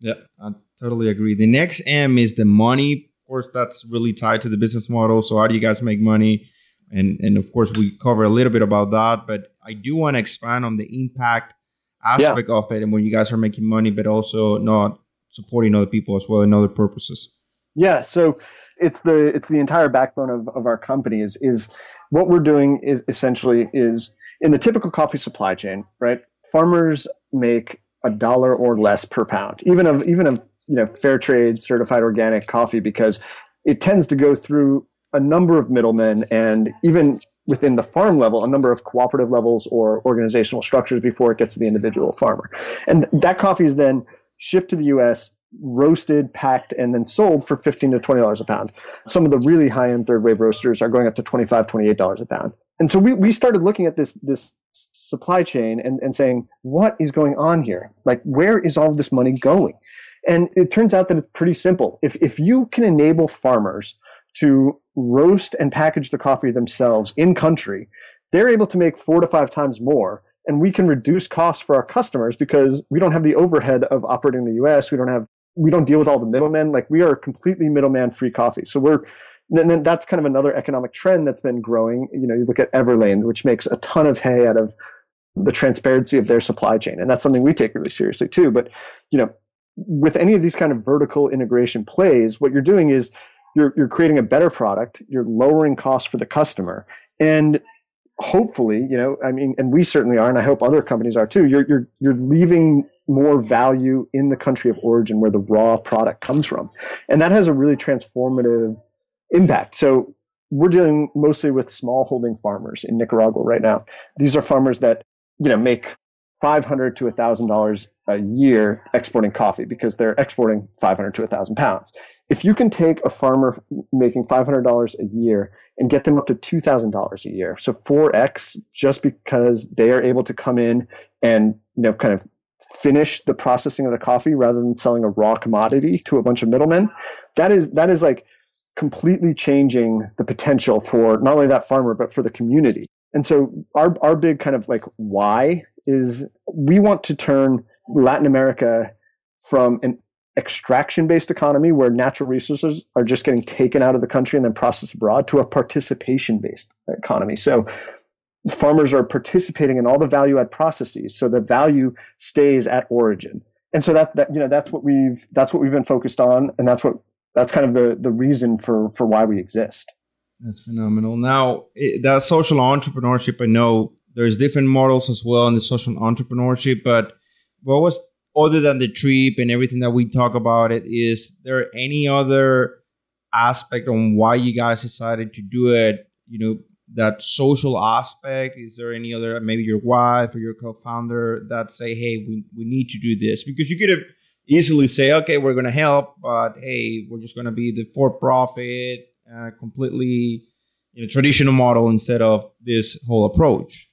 Yeah, 0.00 0.14
I 0.40 0.50
totally 0.80 1.08
agree. 1.08 1.34
The 1.34 1.46
next 1.46 1.82
M 1.86 2.18
is 2.18 2.34
the 2.34 2.44
money 2.44 3.10
of 3.24 3.28
course, 3.28 3.48
that's 3.54 3.86
really 3.86 4.12
tied 4.12 4.42
to 4.42 4.50
the 4.50 4.58
business 4.58 4.90
model. 4.90 5.22
So 5.22 5.38
how 5.38 5.46
do 5.46 5.54
you 5.54 5.60
guys 5.60 5.80
make 5.80 5.98
money? 5.98 6.50
And 6.90 7.18
and 7.20 7.38
of 7.38 7.50
course, 7.52 7.72
we 7.72 7.96
cover 7.96 8.22
a 8.22 8.28
little 8.28 8.52
bit 8.52 8.60
about 8.60 8.90
that, 8.90 9.26
but 9.26 9.54
I 9.66 9.72
do 9.72 9.96
want 9.96 10.16
to 10.16 10.18
expand 10.18 10.66
on 10.66 10.76
the 10.76 10.84
impact 11.02 11.54
aspect 12.04 12.50
yeah. 12.50 12.54
of 12.54 12.70
it 12.70 12.82
and 12.82 12.92
when 12.92 13.02
you 13.02 13.10
guys 13.10 13.32
are 13.32 13.38
making 13.38 13.64
money, 13.64 13.90
but 13.90 14.06
also 14.06 14.58
not 14.58 15.00
supporting 15.30 15.74
other 15.74 15.86
people 15.86 16.16
as 16.16 16.28
well 16.28 16.42
in 16.42 16.52
other 16.52 16.68
purposes. 16.68 17.32
Yeah, 17.74 18.02
so 18.02 18.36
it's 18.76 19.00
the 19.00 19.28
it's 19.28 19.48
the 19.48 19.58
entire 19.58 19.88
backbone 19.88 20.28
of, 20.28 20.48
of 20.48 20.66
our 20.66 20.76
company 20.76 21.22
is 21.22 21.38
is 21.40 21.70
what 22.14 22.28
we're 22.28 22.38
doing 22.38 22.78
is 22.78 23.02
essentially 23.08 23.68
is 23.72 24.12
in 24.40 24.52
the 24.52 24.58
typical 24.58 24.88
coffee 24.88 25.18
supply 25.18 25.56
chain, 25.56 25.84
right? 25.98 26.20
Farmers 26.52 27.08
make 27.32 27.80
a 28.04 28.10
dollar 28.10 28.54
or 28.54 28.78
less 28.78 29.04
per 29.04 29.24
pound, 29.24 29.64
even 29.66 29.84
of 29.84 30.04
even 30.04 30.28
of 30.28 30.38
you 30.68 30.76
know 30.76 30.86
fair 30.86 31.18
trade 31.18 31.60
certified 31.60 32.04
organic 32.04 32.46
coffee 32.46 32.78
because 32.78 33.18
it 33.64 33.80
tends 33.80 34.06
to 34.06 34.14
go 34.14 34.36
through 34.36 34.86
a 35.12 35.18
number 35.18 35.58
of 35.58 35.70
middlemen 35.70 36.24
and 36.30 36.72
even 36.84 37.20
within 37.48 37.74
the 37.74 37.82
farm 37.82 38.16
level 38.16 38.44
a 38.44 38.48
number 38.48 38.72
of 38.72 38.84
cooperative 38.84 39.30
levels 39.30 39.66
or 39.70 40.00
organizational 40.06 40.62
structures 40.62 41.00
before 41.00 41.32
it 41.32 41.38
gets 41.38 41.52
to 41.54 41.60
the 41.60 41.66
individual 41.66 42.12
farmer 42.14 42.50
and 42.86 43.06
that 43.12 43.36
coffee 43.38 43.66
is 43.66 43.76
then 43.76 44.04
shipped 44.38 44.70
to 44.70 44.76
the 44.76 44.86
us 44.86 45.30
roasted 45.62 46.32
packed 46.32 46.72
and 46.72 46.94
then 46.94 47.06
sold 47.06 47.46
for 47.46 47.56
15 47.56 47.92
to 47.92 47.98
20 48.00 48.20
dollars 48.20 48.40
a 48.40 48.44
pound 48.44 48.72
some 49.06 49.24
of 49.24 49.30
the 49.30 49.38
really 49.38 49.68
high 49.68 49.90
end 49.90 50.06
third 50.06 50.22
wave 50.22 50.40
roasters 50.40 50.82
are 50.82 50.88
going 50.88 51.06
up 51.06 51.14
to 51.14 51.22
25 51.22 51.66
28 51.66 51.96
dollars 51.96 52.20
a 52.20 52.26
pound 52.26 52.52
and 52.80 52.90
so 52.90 52.98
we, 52.98 53.14
we 53.14 53.30
started 53.30 53.62
looking 53.62 53.86
at 53.86 53.96
this 53.96 54.12
this 54.22 54.52
supply 54.72 55.44
chain 55.44 55.78
and, 55.78 56.00
and 56.00 56.14
saying 56.14 56.48
what 56.62 56.96
is 56.98 57.10
going 57.12 57.36
on 57.36 57.62
here 57.62 57.92
like 58.04 58.20
where 58.24 58.58
is 58.58 58.76
all 58.76 58.92
this 58.92 59.12
money 59.12 59.32
going 59.32 59.74
and 60.26 60.48
it 60.56 60.70
turns 60.70 60.94
out 60.94 61.08
that 61.08 61.18
it's 61.18 61.28
pretty 61.32 61.54
simple. 61.54 61.98
If, 62.02 62.16
if 62.16 62.38
you 62.38 62.66
can 62.66 62.84
enable 62.84 63.28
farmers 63.28 63.96
to 64.34 64.80
roast 64.96 65.54
and 65.60 65.70
package 65.70 66.10
the 66.10 66.18
coffee 66.18 66.50
themselves 66.50 67.12
in 67.16 67.34
country, 67.34 67.88
they're 68.32 68.48
able 68.48 68.66
to 68.66 68.78
make 68.78 68.98
four 68.98 69.20
to 69.20 69.26
five 69.26 69.50
times 69.50 69.80
more. 69.80 70.22
And 70.46 70.60
we 70.60 70.72
can 70.72 70.86
reduce 70.86 71.26
costs 71.26 71.62
for 71.62 71.74
our 71.74 71.84
customers 71.84 72.36
because 72.36 72.82
we 72.90 73.00
don't 73.00 73.12
have 73.12 73.22
the 73.22 73.34
overhead 73.34 73.84
of 73.84 74.04
operating 74.04 74.46
in 74.46 74.54
the 74.54 74.64
US. 74.64 74.90
We 74.90 74.98
don't 74.98 75.08
have, 75.08 75.26
we 75.56 75.70
don't 75.70 75.84
deal 75.84 75.98
with 75.98 76.08
all 76.08 76.18
the 76.18 76.26
middlemen. 76.26 76.72
Like 76.72 76.88
we 76.90 77.02
are 77.02 77.14
completely 77.14 77.68
middleman 77.68 78.10
free 78.10 78.30
coffee. 78.30 78.64
So 78.64 78.80
we're, 78.80 79.04
and 79.50 79.70
then 79.70 79.82
that's 79.82 80.06
kind 80.06 80.18
of 80.18 80.26
another 80.26 80.54
economic 80.54 80.92
trend 80.92 81.26
that's 81.26 81.40
been 81.40 81.60
growing. 81.60 82.08
You 82.12 82.26
know, 82.26 82.34
you 82.34 82.44
look 82.44 82.58
at 82.58 82.72
Everlane, 82.72 83.24
which 83.24 83.44
makes 83.44 83.66
a 83.66 83.76
ton 83.76 84.06
of 84.06 84.18
hay 84.18 84.46
out 84.46 84.56
of 84.56 84.74
the 85.36 85.52
transparency 85.52 86.16
of 86.16 86.28
their 86.28 86.40
supply 86.40 86.78
chain. 86.78 87.00
And 87.00 87.10
that's 87.10 87.22
something 87.22 87.42
we 87.42 87.54
take 87.54 87.74
really 87.74 87.90
seriously 87.90 88.28
too. 88.28 88.50
But, 88.50 88.70
you 89.10 89.18
know, 89.18 89.32
with 89.76 90.16
any 90.16 90.34
of 90.34 90.42
these 90.42 90.54
kind 90.54 90.72
of 90.72 90.84
vertical 90.84 91.28
integration 91.28 91.84
plays, 91.84 92.40
what 92.40 92.52
you're 92.52 92.62
doing 92.62 92.90
is 92.90 93.10
you're, 93.56 93.74
you're 93.76 93.88
creating 93.88 94.18
a 94.18 94.22
better 94.22 94.50
product, 94.50 95.02
you're 95.08 95.24
lowering 95.24 95.76
costs 95.76 96.08
for 96.08 96.16
the 96.16 96.26
customer, 96.26 96.86
and 97.20 97.60
hopefully, 98.20 98.78
you 98.88 98.96
know, 98.96 99.16
I 99.24 99.32
mean, 99.32 99.54
and 99.58 99.72
we 99.72 99.82
certainly 99.82 100.18
are, 100.18 100.28
and 100.28 100.38
I 100.38 100.42
hope 100.42 100.62
other 100.62 100.82
companies 100.82 101.16
are 101.16 101.26
too. 101.26 101.46
You're 101.46 101.66
you're 101.66 101.88
you're 102.00 102.14
leaving 102.14 102.88
more 103.06 103.40
value 103.40 104.08
in 104.12 104.28
the 104.28 104.36
country 104.36 104.70
of 104.70 104.78
origin 104.82 105.20
where 105.20 105.30
the 105.30 105.38
raw 105.38 105.76
product 105.76 106.20
comes 106.20 106.46
from, 106.46 106.70
and 107.08 107.20
that 107.20 107.32
has 107.32 107.48
a 107.48 107.52
really 107.52 107.76
transformative 107.76 108.80
impact. 109.30 109.74
So 109.76 110.14
we're 110.50 110.68
dealing 110.68 111.10
mostly 111.14 111.50
with 111.50 111.72
small 111.72 112.04
holding 112.04 112.38
farmers 112.42 112.84
in 112.84 112.96
Nicaragua 112.98 113.42
right 113.42 113.62
now. 113.62 113.84
These 114.16 114.36
are 114.36 114.42
farmers 114.42 114.78
that 114.80 115.02
you 115.38 115.48
know 115.48 115.56
make 115.56 115.96
500 116.40 116.96
to 116.96 117.04
$1,000 117.04 117.86
a 118.08 118.18
year 118.18 118.84
exporting 118.92 119.30
coffee 119.30 119.64
because 119.64 119.96
they're 119.96 120.14
exporting 120.18 120.68
500 120.80 121.14
to 121.14 121.22
1,000 121.22 121.54
pounds. 121.54 121.92
If 122.28 122.44
you 122.44 122.54
can 122.54 122.70
take 122.70 123.04
a 123.04 123.10
farmer 123.10 123.62
making 123.92 124.26
$500 124.26 124.94
a 124.98 125.04
year 125.04 125.52
and 125.78 125.90
get 125.90 126.04
them 126.04 126.18
up 126.18 126.26
to 126.26 126.34
$2,000 126.34 127.24
a 127.24 127.30
year, 127.30 127.56
so 127.58 127.72
4x 127.72 128.58
just 128.72 129.02
because 129.02 129.68
they 129.70 129.90
are 129.90 130.02
able 130.02 130.22
to 130.22 130.34
come 130.34 130.58
in 130.58 130.86
and, 131.22 131.54
you 131.76 131.82
know, 131.82 131.92
kind 131.92 132.12
of 132.12 132.26
finish 132.76 133.22
the 133.24 133.34
processing 133.34 133.86
of 133.86 133.92
the 133.92 133.98
coffee 133.98 134.34
rather 134.34 134.58
than 134.58 134.74
selling 134.74 135.04
a 135.04 135.08
raw 135.08 135.36
commodity 135.36 135.98
to 135.98 136.18
a 136.18 136.22
bunch 136.22 136.42
of 136.42 136.48
middlemen. 136.48 136.90
That 137.36 137.52
is 137.52 137.70
that 137.72 137.90
is 137.90 138.02
like 138.02 138.24
completely 138.76 139.34
changing 139.34 140.08
the 140.18 140.24
potential 140.24 140.80
for 140.80 141.18
not 141.18 141.34
only 141.34 141.46
that 141.46 141.68
farmer 141.68 141.94
but 141.94 142.12
for 142.12 142.22
the 142.22 142.30
community. 142.30 142.86
And 143.12 143.24
so 143.24 143.52
our 143.74 143.96
our 144.02 144.16
big 144.16 144.38
kind 144.38 144.56
of 144.56 144.68
like 144.68 144.84
why 144.96 145.62
is 145.86 146.24
we 146.52 146.78
want 146.78 147.04
to 147.04 147.14
turn 147.14 147.64
Latin 147.88 148.26
America 148.26 148.92
from 149.38 149.78
an 149.82 149.98
extraction 150.36 151.06
based 151.06 151.30
economy 151.30 151.70
where 151.70 151.90
natural 151.90 152.28
resources 152.28 152.84
are 152.96 153.04
just 153.04 153.24
getting 153.24 153.42
taken 153.42 153.82
out 153.82 153.94
of 153.94 154.00
the 154.00 154.06
country 154.06 154.36
and 154.36 154.44
then 154.44 154.52
processed 154.52 154.94
abroad 154.94 155.28
to 155.28 155.38
a 155.38 155.46
participation 155.46 156.38
based 156.38 156.72
economy. 156.88 157.36
So 157.36 157.66
farmers 158.52 158.92
are 158.92 159.02
participating 159.02 159.76
in 159.78 159.86
all 159.86 159.98
the 159.98 160.06
value 160.06 160.38
add 160.38 160.50
processes 160.50 161.16
so 161.16 161.28
the 161.28 161.40
value 161.40 161.94
stays 162.18 162.66
at 162.66 162.86
origin. 162.90 163.42
And 163.72 163.82
so 163.82 163.92
that, 163.92 164.14
that 164.16 164.32
you 164.32 164.38
know 164.38 164.48
that's 164.48 164.70
what 164.70 164.84
we've 164.84 165.26
that's 165.32 165.52
what 165.52 165.60
we've 165.60 165.72
been 165.72 165.84
focused 165.84 166.20
on 166.20 166.50
and 166.58 166.68
that's 166.68 166.84
what 166.84 166.94
that's 167.34 167.50
kind 167.50 167.66
of 167.66 167.74
the 167.74 167.96
the 167.98 168.10
reason 168.10 168.58
for 168.58 168.90
for 168.90 169.06
why 169.06 169.24
we 169.24 169.38
exist. 169.38 169.90
That's 170.40 170.62
phenomenal. 170.62 171.16
Now, 171.16 171.66
it, 171.74 172.02
that 172.02 172.22
social 172.22 172.58
entrepreneurship, 172.58 173.40
I 173.40 173.46
know 173.46 173.92
there's 174.14 174.36
different 174.36 174.68
models 174.68 175.08
as 175.08 175.22
well 175.24 175.48
in 175.48 175.54
the 175.54 175.60
social 175.60 175.94
entrepreneurship, 175.94 176.82
but 176.84 177.12
what 177.62 177.80
was 177.80 178.00
other 178.36 178.60
than 178.60 178.78
the 178.78 178.88
trip 178.88 179.34
and 179.38 179.50
everything 179.50 179.80
that 179.80 179.92
we 179.92 180.08
talk 180.08 180.34
about 180.34 180.72
it 180.72 180.82
is 180.86 181.36
there 181.44 181.66
any 181.74 182.06
other 182.08 182.76
aspect 183.32 183.88
on 183.88 184.16
why 184.16 184.34
you 184.34 184.54
guys 184.54 184.82
decided 184.82 185.32
to 185.34 185.42
do 185.42 185.68
it 185.68 186.08
you 186.28 186.38
know 186.38 186.58
that 186.94 187.22
social 187.22 187.78
aspect? 187.78 188.56
Is 188.58 188.76
there 188.76 188.92
any 188.92 189.12
other 189.12 189.40
maybe 189.40 189.62
your 189.62 189.80
wife 189.82 190.34
or 190.34 190.38
your 190.38 190.54
co-founder 190.54 191.46
that 191.48 191.72
say 191.72 191.94
hey 191.94 192.24
we, 192.26 192.44
we 192.56 192.64
need 192.64 192.88
to 192.90 192.98
do 192.98 193.16
this 193.16 193.44
because 193.44 193.70
you 193.70 193.78
could 193.78 193.90
have 193.90 194.00
easily 194.46 194.86
say 194.86 195.10
okay 195.12 195.38
we're 195.38 195.54
going 195.54 195.64
to 195.64 195.70
help 195.70 196.14
but 196.20 196.52
hey 196.60 197.06
we're 197.08 197.20
just 197.20 197.34
going 197.34 197.46
to 197.46 197.50
be 197.50 197.72
the 197.72 197.88
for-profit 197.94 199.06
uh, 199.34 199.50
completely 199.58 200.44
traditional 201.10 201.52
model 201.52 201.88
instead 201.90 202.22
of 202.22 202.50
this 202.60 203.02
whole 203.06 203.24
approach. 203.24 203.90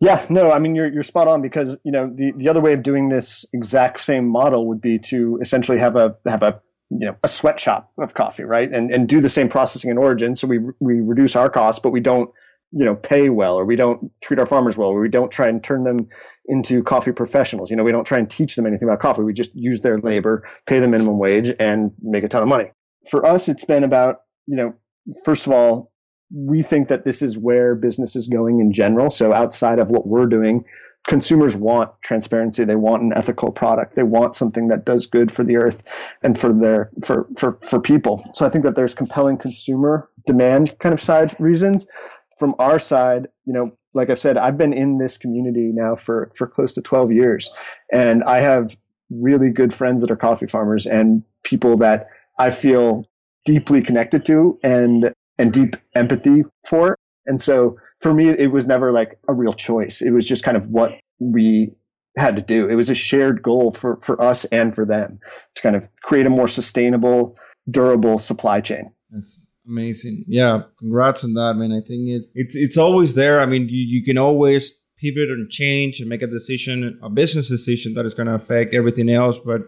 Yeah, 0.00 0.24
no, 0.28 0.50
I 0.50 0.58
mean 0.58 0.74
you're 0.74 0.92
you're 0.92 1.02
spot 1.02 1.26
on 1.26 1.40
because 1.40 1.78
you 1.82 1.90
know 1.90 2.12
the, 2.14 2.32
the 2.36 2.48
other 2.48 2.60
way 2.60 2.74
of 2.74 2.82
doing 2.82 3.08
this 3.08 3.46
exact 3.54 4.00
same 4.00 4.28
model 4.28 4.68
would 4.68 4.80
be 4.80 4.98
to 4.98 5.38
essentially 5.40 5.78
have 5.78 5.96
a 5.96 6.16
have 6.26 6.42
a 6.42 6.60
you 6.90 7.06
know 7.06 7.16
a 7.22 7.28
sweatshop 7.28 7.92
of 7.98 8.14
coffee, 8.14 8.44
right? 8.44 8.70
And 8.72 8.90
and 8.90 9.08
do 9.08 9.20
the 9.20 9.28
same 9.28 9.48
processing 9.48 9.90
in 9.90 9.98
origin, 9.98 10.34
so 10.34 10.46
we 10.46 10.58
we 10.80 11.00
reduce 11.00 11.36
our 11.36 11.50
costs, 11.50 11.80
but 11.80 11.90
we 11.90 12.00
don't 12.00 12.30
you 12.72 12.84
know 12.84 12.94
pay 12.94 13.28
well, 13.28 13.56
or 13.56 13.64
we 13.64 13.76
don't 13.76 14.10
treat 14.22 14.38
our 14.38 14.46
farmers 14.46 14.76
well, 14.76 14.88
or 14.88 15.00
we 15.00 15.08
don't 15.08 15.30
try 15.30 15.48
and 15.48 15.62
turn 15.62 15.84
them 15.84 16.08
into 16.46 16.82
coffee 16.82 17.12
professionals. 17.12 17.70
You 17.70 17.76
know, 17.76 17.84
we 17.84 17.92
don't 17.92 18.06
try 18.06 18.18
and 18.18 18.30
teach 18.30 18.56
them 18.56 18.66
anything 18.66 18.88
about 18.88 19.00
coffee. 19.00 19.22
We 19.22 19.32
just 19.32 19.54
use 19.54 19.80
their 19.80 19.98
labor, 19.98 20.48
pay 20.66 20.80
the 20.80 20.88
minimum 20.88 21.18
wage, 21.18 21.52
and 21.58 21.92
make 22.02 22.24
a 22.24 22.28
ton 22.28 22.42
of 22.42 22.48
money. 22.48 22.70
For 23.10 23.24
us, 23.24 23.48
it's 23.48 23.64
been 23.64 23.84
about 23.84 24.20
you 24.46 24.56
know 24.56 24.74
first 25.24 25.46
of 25.46 25.52
all 25.52 25.92
we 26.34 26.62
think 26.62 26.88
that 26.88 27.04
this 27.04 27.22
is 27.22 27.38
where 27.38 27.74
business 27.74 28.16
is 28.16 28.26
going 28.26 28.60
in 28.60 28.72
general. 28.72 29.10
So 29.10 29.32
outside 29.32 29.78
of 29.78 29.90
what 29.90 30.08
we're 30.08 30.26
doing, 30.26 30.64
consumers 31.06 31.56
want 31.56 31.90
transparency. 32.02 32.64
They 32.64 32.76
want 32.76 33.02
an 33.02 33.12
ethical 33.12 33.52
product. 33.52 33.94
They 33.94 34.02
want 34.02 34.34
something 34.34 34.68
that 34.68 34.84
does 34.84 35.06
good 35.06 35.30
for 35.30 35.44
the 35.44 35.56
earth 35.56 35.82
and 36.22 36.38
for 36.38 36.52
their 36.52 36.90
for 37.04 37.26
for 37.36 37.58
for 37.64 37.80
people. 37.80 38.24
So 38.34 38.44
I 38.44 38.48
think 38.48 38.64
that 38.64 38.74
there's 38.74 38.94
compelling 38.94 39.38
consumer 39.38 40.08
demand 40.26 40.78
kind 40.78 40.92
of 40.92 41.00
side 41.00 41.34
reasons. 41.38 41.86
From 42.38 42.54
our 42.58 42.78
side, 42.78 43.28
you 43.46 43.52
know, 43.52 43.72
like 43.94 44.10
I 44.10 44.14
said, 44.14 44.36
I've 44.36 44.58
been 44.58 44.74
in 44.74 44.98
this 44.98 45.16
community 45.16 45.70
now 45.72 45.96
for 45.96 46.30
for 46.36 46.46
close 46.46 46.72
to 46.74 46.82
12 46.82 47.12
years 47.12 47.50
and 47.92 48.22
I 48.24 48.38
have 48.38 48.76
really 49.10 49.50
good 49.50 49.72
friends 49.72 50.02
that 50.02 50.10
are 50.10 50.16
coffee 50.16 50.46
farmers 50.46 50.86
and 50.86 51.22
people 51.44 51.76
that 51.78 52.08
I 52.38 52.50
feel 52.50 53.06
deeply 53.44 53.80
connected 53.80 54.24
to 54.26 54.58
and 54.62 55.12
and 55.38 55.52
deep 55.52 55.76
empathy 55.94 56.44
for. 56.66 56.96
And 57.26 57.40
so 57.40 57.76
for 58.00 58.12
me, 58.12 58.28
it 58.28 58.52
was 58.52 58.66
never 58.66 58.92
like 58.92 59.18
a 59.28 59.32
real 59.32 59.52
choice. 59.52 60.02
It 60.02 60.10
was 60.10 60.26
just 60.26 60.44
kind 60.44 60.56
of 60.56 60.68
what 60.68 60.92
we 61.18 61.72
had 62.16 62.36
to 62.36 62.42
do. 62.42 62.68
It 62.68 62.74
was 62.74 62.88
a 62.88 62.94
shared 62.94 63.42
goal 63.42 63.72
for, 63.72 63.98
for 64.02 64.20
us 64.20 64.44
and 64.46 64.74
for 64.74 64.84
them 64.84 65.18
to 65.54 65.62
kind 65.62 65.76
of 65.76 65.88
create 66.02 66.26
a 66.26 66.30
more 66.30 66.48
sustainable, 66.48 67.36
durable 67.70 68.18
supply 68.18 68.60
chain. 68.60 68.90
That's 69.10 69.46
amazing. 69.66 70.24
Yeah. 70.26 70.62
Congrats 70.78 71.24
on 71.24 71.34
that, 71.34 71.54
man. 71.54 71.72
I 71.72 71.86
think 71.86 72.08
it, 72.08 72.26
it's, 72.34 72.56
it's 72.56 72.78
always 72.78 73.14
there. 73.14 73.40
I 73.40 73.46
mean, 73.46 73.68
you, 73.68 73.98
you 73.98 74.04
can 74.04 74.18
always 74.18 74.72
pivot 74.98 75.28
and 75.28 75.50
change 75.50 76.00
and 76.00 76.08
make 76.08 76.22
a 76.22 76.26
decision, 76.26 76.98
a 77.02 77.10
business 77.10 77.48
decision 77.48 77.94
that 77.94 78.06
is 78.06 78.14
going 78.14 78.28
to 78.28 78.34
affect 78.34 78.74
everything 78.74 79.10
else. 79.10 79.38
But 79.38 79.62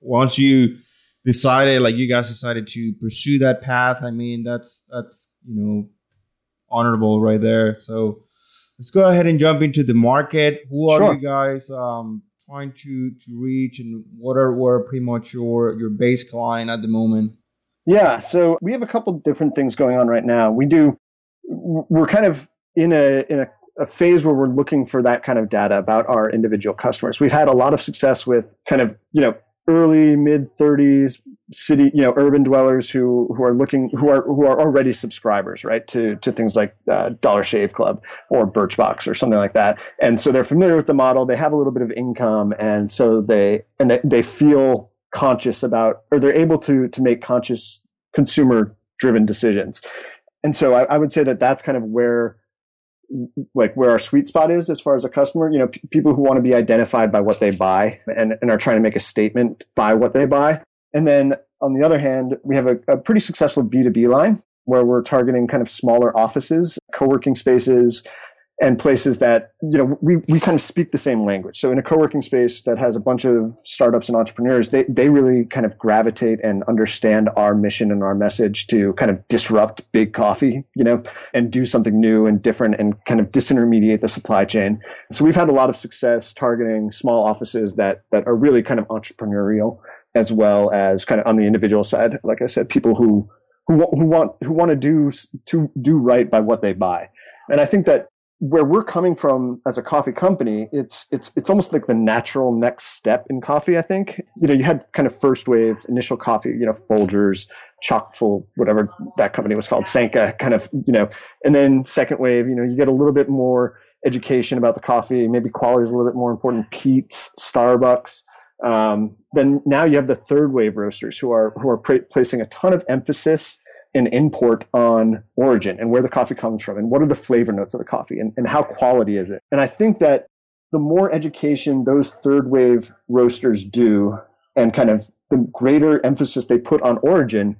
once 0.00 0.38
you 0.38 0.76
decided 1.24 1.80
like 1.80 1.96
you 1.96 2.08
guys 2.08 2.28
decided 2.28 2.68
to 2.68 2.92
pursue 3.00 3.38
that 3.38 3.62
path 3.62 4.02
i 4.02 4.10
mean 4.10 4.44
that's 4.44 4.84
that's 4.90 5.32
you 5.46 5.54
know 5.54 5.88
honorable 6.70 7.20
right 7.20 7.40
there 7.40 7.74
so 7.74 8.22
let's 8.78 8.90
go 8.90 9.08
ahead 9.08 9.26
and 9.26 9.38
jump 9.38 9.62
into 9.62 9.82
the 9.82 9.94
market 9.94 10.62
who 10.70 10.90
are 10.90 10.98
sure. 10.98 11.14
you 11.14 11.20
guys 11.20 11.70
um, 11.70 12.22
trying 12.44 12.72
to 12.72 13.10
to 13.12 13.40
reach 13.40 13.78
and 13.78 14.04
what 14.16 14.36
are 14.36 14.52
are 14.64 14.80
pretty 14.84 15.04
much 15.04 15.32
your 15.32 15.78
your 15.78 15.90
base 15.90 16.28
client 16.28 16.70
at 16.70 16.82
the 16.82 16.88
moment 16.88 17.32
yeah 17.86 18.18
so 18.18 18.58
we 18.60 18.72
have 18.72 18.82
a 18.82 18.86
couple 18.86 19.16
different 19.20 19.54
things 19.54 19.76
going 19.76 19.96
on 19.96 20.08
right 20.08 20.24
now 20.24 20.50
we 20.50 20.66
do 20.66 20.98
we're 21.46 22.06
kind 22.06 22.24
of 22.24 22.48
in 22.74 22.92
a 22.92 23.24
in 23.28 23.40
a 23.40 23.46
a 23.78 23.86
phase 23.86 24.24
where 24.24 24.34
we're 24.34 24.48
looking 24.48 24.86
for 24.86 25.02
that 25.02 25.22
kind 25.22 25.38
of 25.38 25.48
data 25.48 25.76
about 25.76 26.06
our 26.08 26.30
individual 26.30 26.74
customers. 26.74 27.18
We've 27.18 27.32
had 27.32 27.48
a 27.48 27.52
lot 27.52 27.74
of 27.74 27.82
success 27.82 28.26
with 28.26 28.54
kind 28.66 28.80
of, 28.80 28.96
you 29.12 29.20
know, 29.20 29.34
early 29.66 30.16
mid 30.16 30.54
30s 30.56 31.20
city 31.52 31.90
you 31.94 32.00
know 32.02 32.12
urban 32.16 32.42
dwellers 32.42 32.90
who 32.90 33.32
who 33.36 33.44
are 33.44 33.54
looking 33.54 33.90
who 33.90 34.08
are 34.08 34.22
who 34.22 34.46
are 34.46 34.58
already 34.58 34.92
subscribers 34.92 35.62
right 35.62 35.86
to 35.86 36.16
to 36.16 36.32
things 36.32 36.56
like 36.56 36.74
uh, 36.90 37.10
dollar 37.20 37.42
shave 37.42 37.74
club 37.74 38.02
or 38.30 38.46
birchbox 38.46 39.06
or 39.06 39.14
something 39.14 39.38
like 39.38 39.52
that. 39.52 39.78
And 40.00 40.20
so 40.20 40.32
they're 40.32 40.44
familiar 40.44 40.76
with 40.76 40.86
the 40.86 40.94
model. 40.94 41.26
They 41.26 41.36
have 41.36 41.52
a 41.52 41.56
little 41.56 41.72
bit 41.72 41.82
of 41.82 41.90
income. 41.92 42.54
And 42.58 42.90
so 42.90 43.20
they 43.20 43.62
and 43.78 43.90
they, 43.90 44.00
they 44.04 44.22
feel 44.22 44.90
conscious 45.12 45.62
about 45.62 46.02
or 46.10 46.18
they're 46.18 46.34
able 46.34 46.58
to 46.58 46.88
to 46.88 47.02
make 47.02 47.22
conscious 47.22 47.80
consumer 48.14 48.76
driven 48.98 49.26
decisions. 49.26 49.80
And 50.42 50.54
so 50.54 50.74
I, 50.74 50.82
I 50.84 50.98
would 50.98 51.12
say 51.12 51.24
that 51.24 51.40
that's 51.40 51.62
kind 51.62 51.76
of 51.76 51.84
where 51.84 52.36
like 53.54 53.74
where 53.76 53.90
our 53.90 53.98
sweet 53.98 54.26
spot 54.26 54.50
is 54.50 54.70
as 54.70 54.80
far 54.80 54.94
as 54.94 55.04
a 55.04 55.08
customer 55.08 55.50
you 55.50 55.58
know 55.58 55.68
p- 55.68 55.80
people 55.90 56.14
who 56.14 56.22
want 56.22 56.36
to 56.36 56.42
be 56.42 56.54
identified 56.54 57.12
by 57.12 57.20
what 57.20 57.40
they 57.40 57.50
buy 57.50 58.00
and, 58.06 58.34
and 58.40 58.50
are 58.50 58.58
trying 58.58 58.76
to 58.76 58.82
make 58.82 58.96
a 58.96 59.00
statement 59.00 59.64
by 59.74 59.94
what 59.94 60.12
they 60.12 60.24
buy. 60.24 60.60
And 60.92 61.06
then 61.06 61.34
on 61.60 61.74
the 61.74 61.84
other 61.84 61.98
hand 61.98 62.36
we 62.42 62.56
have 62.56 62.66
a, 62.66 62.78
a 62.88 62.96
pretty 62.96 63.20
successful 63.20 63.62
b2b 63.62 64.08
line 64.08 64.42
where 64.64 64.84
we're 64.84 65.02
targeting 65.02 65.46
kind 65.46 65.60
of 65.60 65.68
smaller 65.68 66.16
offices 66.16 66.78
co-working 66.94 67.34
spaces 67.34 68.02
and 68.60 68.78
places 68.78 69.18
that 69.18 69.52
you 69.62 69.78
know 69.78 69.98
we, 70.00 70.16
we 70.28 70.38
kind 70.38 70.54
of 70.54 70.62
speak 70.62 70.92
the 70.92 70.98
same 70.98 71.24
language. 71.24 71.58
So 71.58 71.72
in 71.72 71.78
a 71.78 71.82
co-working 71.82 72.22
space 72.22 72.62
that 72.62 72.78
has 72.78 72.94
a 72.94 73.00
bunch 73.00 73.24
of 73.24 73.54
startups 73.64 74.08
and 74.08 74.16
entrepreneurs 74.16 74.68
they, 74.68 74.84
they 74.84 75.08
really 75.08 75.44
kind 75.46 75.66
of 75.66 75.76
gravitate 75.76 76.38
and 76.44 76.62
understand 76.64 77.30
our 77.36 77.54
mission 77.54 77.90
and 77.90 78.02
our 78.02 78.14
message 78.14 78.66
to 78.68 78.92
kind 78.94 79.10
of 79.10 79.26
disrupt 79.28 79.90
big 79.92 80.12
coffee 80.12 80.64
you 80.76 80.84
know 80.84 81.02
and 81.32 81.50
do 81.50 81.66
something 81.66 81.98
new 82.00 82.26
and 82.26 82.42
different 82.42 82.76
and 82.76 83.02
kind 83.06 83.20
of 83.20 83.32
disintermediate 83.32 84.00
the 84.00 84.08
supply 84.08 84.44
chain. 84.44 84.80
So 85.10 85.24
we've 85.24 85.36
had 85.36 85.48
a 85.48 85.52
lot 85.52 85.68
of 85.68 85.76
success 85.76 86.32
targeting 86.32 86.92
small 86.92 87.24
offices 87.24 87.74
that 87.74 88.04
that 88.12 88.26
are 88.26 88.36
really 88.36 88.62
kind 88.62 88.78
of 88.78 88.86
entrepreneurial 88.88 89.80
as 90.14 90.30
well 90.30 90.70
as 90.70 91.04
kind 91.04 91.20
of 91.20 91.26
on 91.26 91.34
the 91.34 91.44
individual 91.44 91.82
side. 91.82 92.18
Like 92.22 92.40
i 92.40 92.46
said 92.46 92.68
people 92.68 92.94
who 92.94 93.28
who, 93.66 93.78
who 93.78 94.04
want 94.04 94.32
who 94.42 94.52
want 94.52 94.70
to 94.70 94.76
do 94.76 95.10
to 95.46 95.70
do 95.80 95.98
right 95.98 96.30
by 96.30 96.38
what 96.38 96.62
they 96.62 96.72
buy. 96.72 97.08
And 97.48 97.60
i 97.60 97.66
think 97.66 97.86
that 97.86 98.08
where 98.46 98.64
we're 98.64 98.84
coming 98.84 99.16
from 99.16 99.62
as 99.66 99.78
a 99.78 99.82
coffee 99.82 100.12
company, 100.12 100.68
it's 100.70 101.06
it's 101.10 101.32
it's 101.34 101.48
almost 101.48 101.72
like 101.72 101.86
the 101.86 101.94
natural 101.94 102.52
next 102.52 102.88
step 102.88 103.26
in 103.30 103.40
coffee. 103.40 103.78
I 103.78 103.82
think 103.82 104.20
you 104.36 104.46
know 104.46 104.52
you 104.52 104.64
had 104.64 104.84
kind 104.92 105.06
of 105.06 105.18
first 105.18 105.48
wave 105.48 105.78
initial 105.88 106.18
coffee, 106.18 106.50
you 106.50 106.66
know 106.66 106.74
Folgers, 106.74 107.46
Chockfull, 107.82 108.46
whatever 108.56 108.90
that 109.16 109.32
company 109.32 109.54
was 109.54 109.66
called, 109.66 109.86
Sanka, 109.86 110.34
kind 110.38 110.52
of 110.52 110.68
you 110.72 110.92
know, 110.92 111.08
and 111.42 111.54
then 111.54 111.86
second 111.86 112.20
wave, 112.20 112.46
you 112.46 112.54
know, 112.54 112.62
you 112.62 112.76
get 112.76 112.86
a 112.86 112.92
little 112.92 113.14
bit 113.14 113.30
more 113.30 113.78
education 114.04 114.58
about 114.58 114.74
the 114.74 114.80
coffee, 114.80 115.26
maybe 115.26 115.48
quality 115.48 115.84
is 115.84 115.92
a 115.92 115.96
little 115.96 116.12
bit 116.12 116.16
more 116.16 116.30
important. 116.30 116.70
Peet's, 116.70 117.30
Starbucks. 117.40 118.20
Um, 118.62 119.16
then 119.32 119.62
now 119.64 119.84
you 119.84 119.96
have 119.96 120.06
the 120.06 120.14
third 120.14 120.52
wave 120.52 120.76
roasters 120.76 121.18
who 121.18 121.30
are 121.32 121.54
who 121.62 121.68
are 121.70 121.78
placing 121.78 122.42
a 122.42 122.46
ton 122.46 122.74
of 122.74 122.84
emphasis 122.90 123.58
an 123.94 124.06
import 124.08 124.64
on 124.74 125.22
origin 125.36 125.78
and 125.78 125.90
where 125.90 126.02
the 126.02 126.08
coffee 126.08 126.34
comes 126.34 126.62
from 126.62 126.76
and 126.76 126.90
what 126.90 127.00
are 127.00 127.06
the 127.06 127.14
flavor 127.14 127.52
notes 127.52 127.74
of 127.74 127.78
the 127.78 127.84
coffee 127.84 128.18
and, 128.18 128.32
and 128.36 128.48
how 128.48 128.62
quality 128.62 129.16
is 129.16 129.30
it. 129.30 129.40
And 129.52 129.60
I 129.60 129.66
think 129.66 129.98
that 130.00 130.26
the 130.72 130.78
more 130.78 131.12
education 131.12 131.84
those 131.84 132.10
third 132.10 132.50
wave 132.50 132.92
roasters 133.08 133.64
do 133.64 134.18
and 134.56 134.74
kind 134.74 134.90
of 134.90 135.08
the 135.30 135.36
greater 135.52 136.04
emphasis 136.04 136.46
they 136.46 136.58
put 136.58 136.82
on 136.82 136.98
origin, 136.98 137.56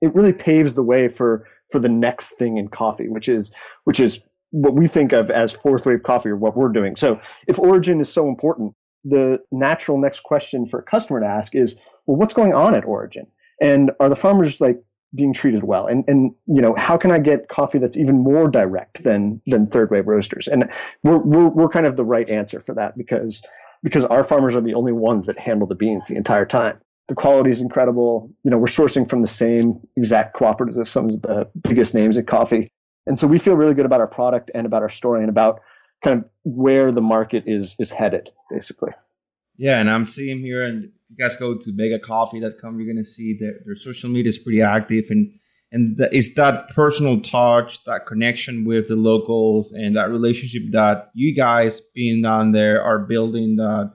it 0.00 0.14
really 0.14 0.32
paves 0.32 0.74
the 0.74 0.84
way 0.84 1.08
for 1.08 1.46
for 1.70 1.78
the 1.78 1.88
next 1.88 2.30
thing 2.32 2.56
in 2.56 2.68
coffee, 2.68 3.08
which 3.08 3.28
is 3.28 3.52
which 3.84 4.00
is 4.00 4.20
what 4.50 4.74
we 4.74 4.86
think 4.86 5.12
of 5.12 5.30
as 5.30 5.52
fourth 5.52 5.84
wave 5.84 6.02
coffee 6.02 6.30
or 6.30 6.36
what 6.36 6.56
we're 6.56 6.72
doing. 6.72 6.96
So 6.96 7.20
if 7.46 7.58
origin 7.58 8.00
is 8.00 8.10
so 8.10 8.28
important, 8.28 8.74
the 9.04 9.40
natural 9.50 9.98
next 9.98 10.22
question 10.22 10.66
for 10.66 10.78
a 10.78 10.82
customer 10.82 11.20
to 11.20 11.26
ask 11.26 11.54
is, 11.54 11.76
well, 12.06 12.16
what's 12.16 12.32
going 12.32 12.54
on 12.54 12.74
at 12.74 12.84
Origin? 12.84 13.26
And 13.60 13.90
are 14.00 14.08
the 14.08 14.16
farmers 14.16 14.60
like 14.60 14.82
being 15.14 15.32
treated 15.32 15.64
well? 15.64 15.86
And 15.86 16.04
and 16.08 16.32
you 16.46 16.60
know, 16.60 16.74
how 16.76 16.96
can 16.96 17.10
I 17.10 17.18
get 17.18 17.48
coffee 17.48 17.78
that's 17.78 17.96
even 17.96 18.18
more 18.18 18.48
direct 18.48 19.04
than 19.04 19.40
than 19.46 19.66
third 19.66 19.90
wave 19.90 20.06
roasters? 20.06 20.48
And 20.48 20.70
we're 21.02 21.18
we're, 21.18 21.48
we're 21.48 21.68
kind 21.68 21.86
of 21.86 21.96
the 21.96 22.04
right 22.04 22.28
answer 22.28 22.60
for 22.60 22.74
that 22.74 22.96
because 22.96 23.42
because 23.82 24.04
our 24.06 24.24
farmers 24.24 24.56
are 24.56 24.60
the 24.60 24.74
only 24.74 24.92
ones 24.92 25.26
that 25.26 25.38
handle 25.38 25.66
the 25.66 25.74
beans 25.74 26.08
the 26.08 26.16
entire 26.16 26.46
time. 26.46 26.80
The 27.08 27.14
quality 27.14 27.50
is 27.50 27.60
incredible. 27.60 28.30
You 28.44 28.50
know, 28.50 28.58
we're 28.58 28.66
sourcing 28.66 29.08
from 29.08 29.22
the 29.22 29.28
same 29.28 29.80
exact 29.96 30.36
cooperatives 30.36 30.78
as 30.78 30.90
some 30.90 31.06
of 31.06 31.22
the 31.22 31.48
biggest 31.62 31.94
names 31.94 32.16
in 32.16 32.26
coffee. 32.26 32.68
And 33.06 33.18
so 33.18 33.26
we 33.26 33.38
feel 33.38 33.56
really 33.56 33.72
good 33.72 33.86
about 33.86 34.00
our 34.00 34.06
product 34.06 34.50
and 34.54 34.66
about 34.66 34.82
our 34.82 34.90
story 34.90 35.20
and 35.20 35.30
about 35.30 35.60
kind 36.04 36.22
of 36.22 36.30
where 36.44 36.92
the 36.92 37.00
market 37.00 37.44
is 37.46 37.74
is 37.78 37.92
headed, 37.92 38.30
basically. 38.50 38.90
Yeah, 39.56 39.80
and 39.80 39.90
I'm 39.90 40.06
seeing 40.06 40.38
here, 40.38 40.62
you 41.08 41.16
guys 41.16 41.36
go 41.36 41.56
to 41.56 41.70
vegacoffee.com, 41.72 42.78
you're 42.78 42.92
going 42.92 43.02
to 43.02 43.08
see 43.08 43.36
that 43.38 43.60
their 43.64 43.76
social 43.76 44.10
media 44.10 44.30
is 44.30 44.38
pretty 44.38 44.62
active, 44.62 45.06
and 45.10 45.32
and 45.70 45.98
the, 45.98 46.08
it's 46.12 46.34
that 46.34 46.70
personal 46.70 47.20
touch, 47.20 47.84
that 47.84 48.06
connection 48.06 48.64
with 48.64 48.88
the 48.88 48.96
locals, 48.96 49.72
and 49.72 49.96
that 49.96 50.10
relationship 50.10 50.62
that 50.72 51.10
you 51.14 51.34
guys 51.34 51.80
being 51.94 52.22
down 52.22 52.52
there 52.52 52.82
are 52.82 53.00
building 53.00 53.56
that 53.56 53.92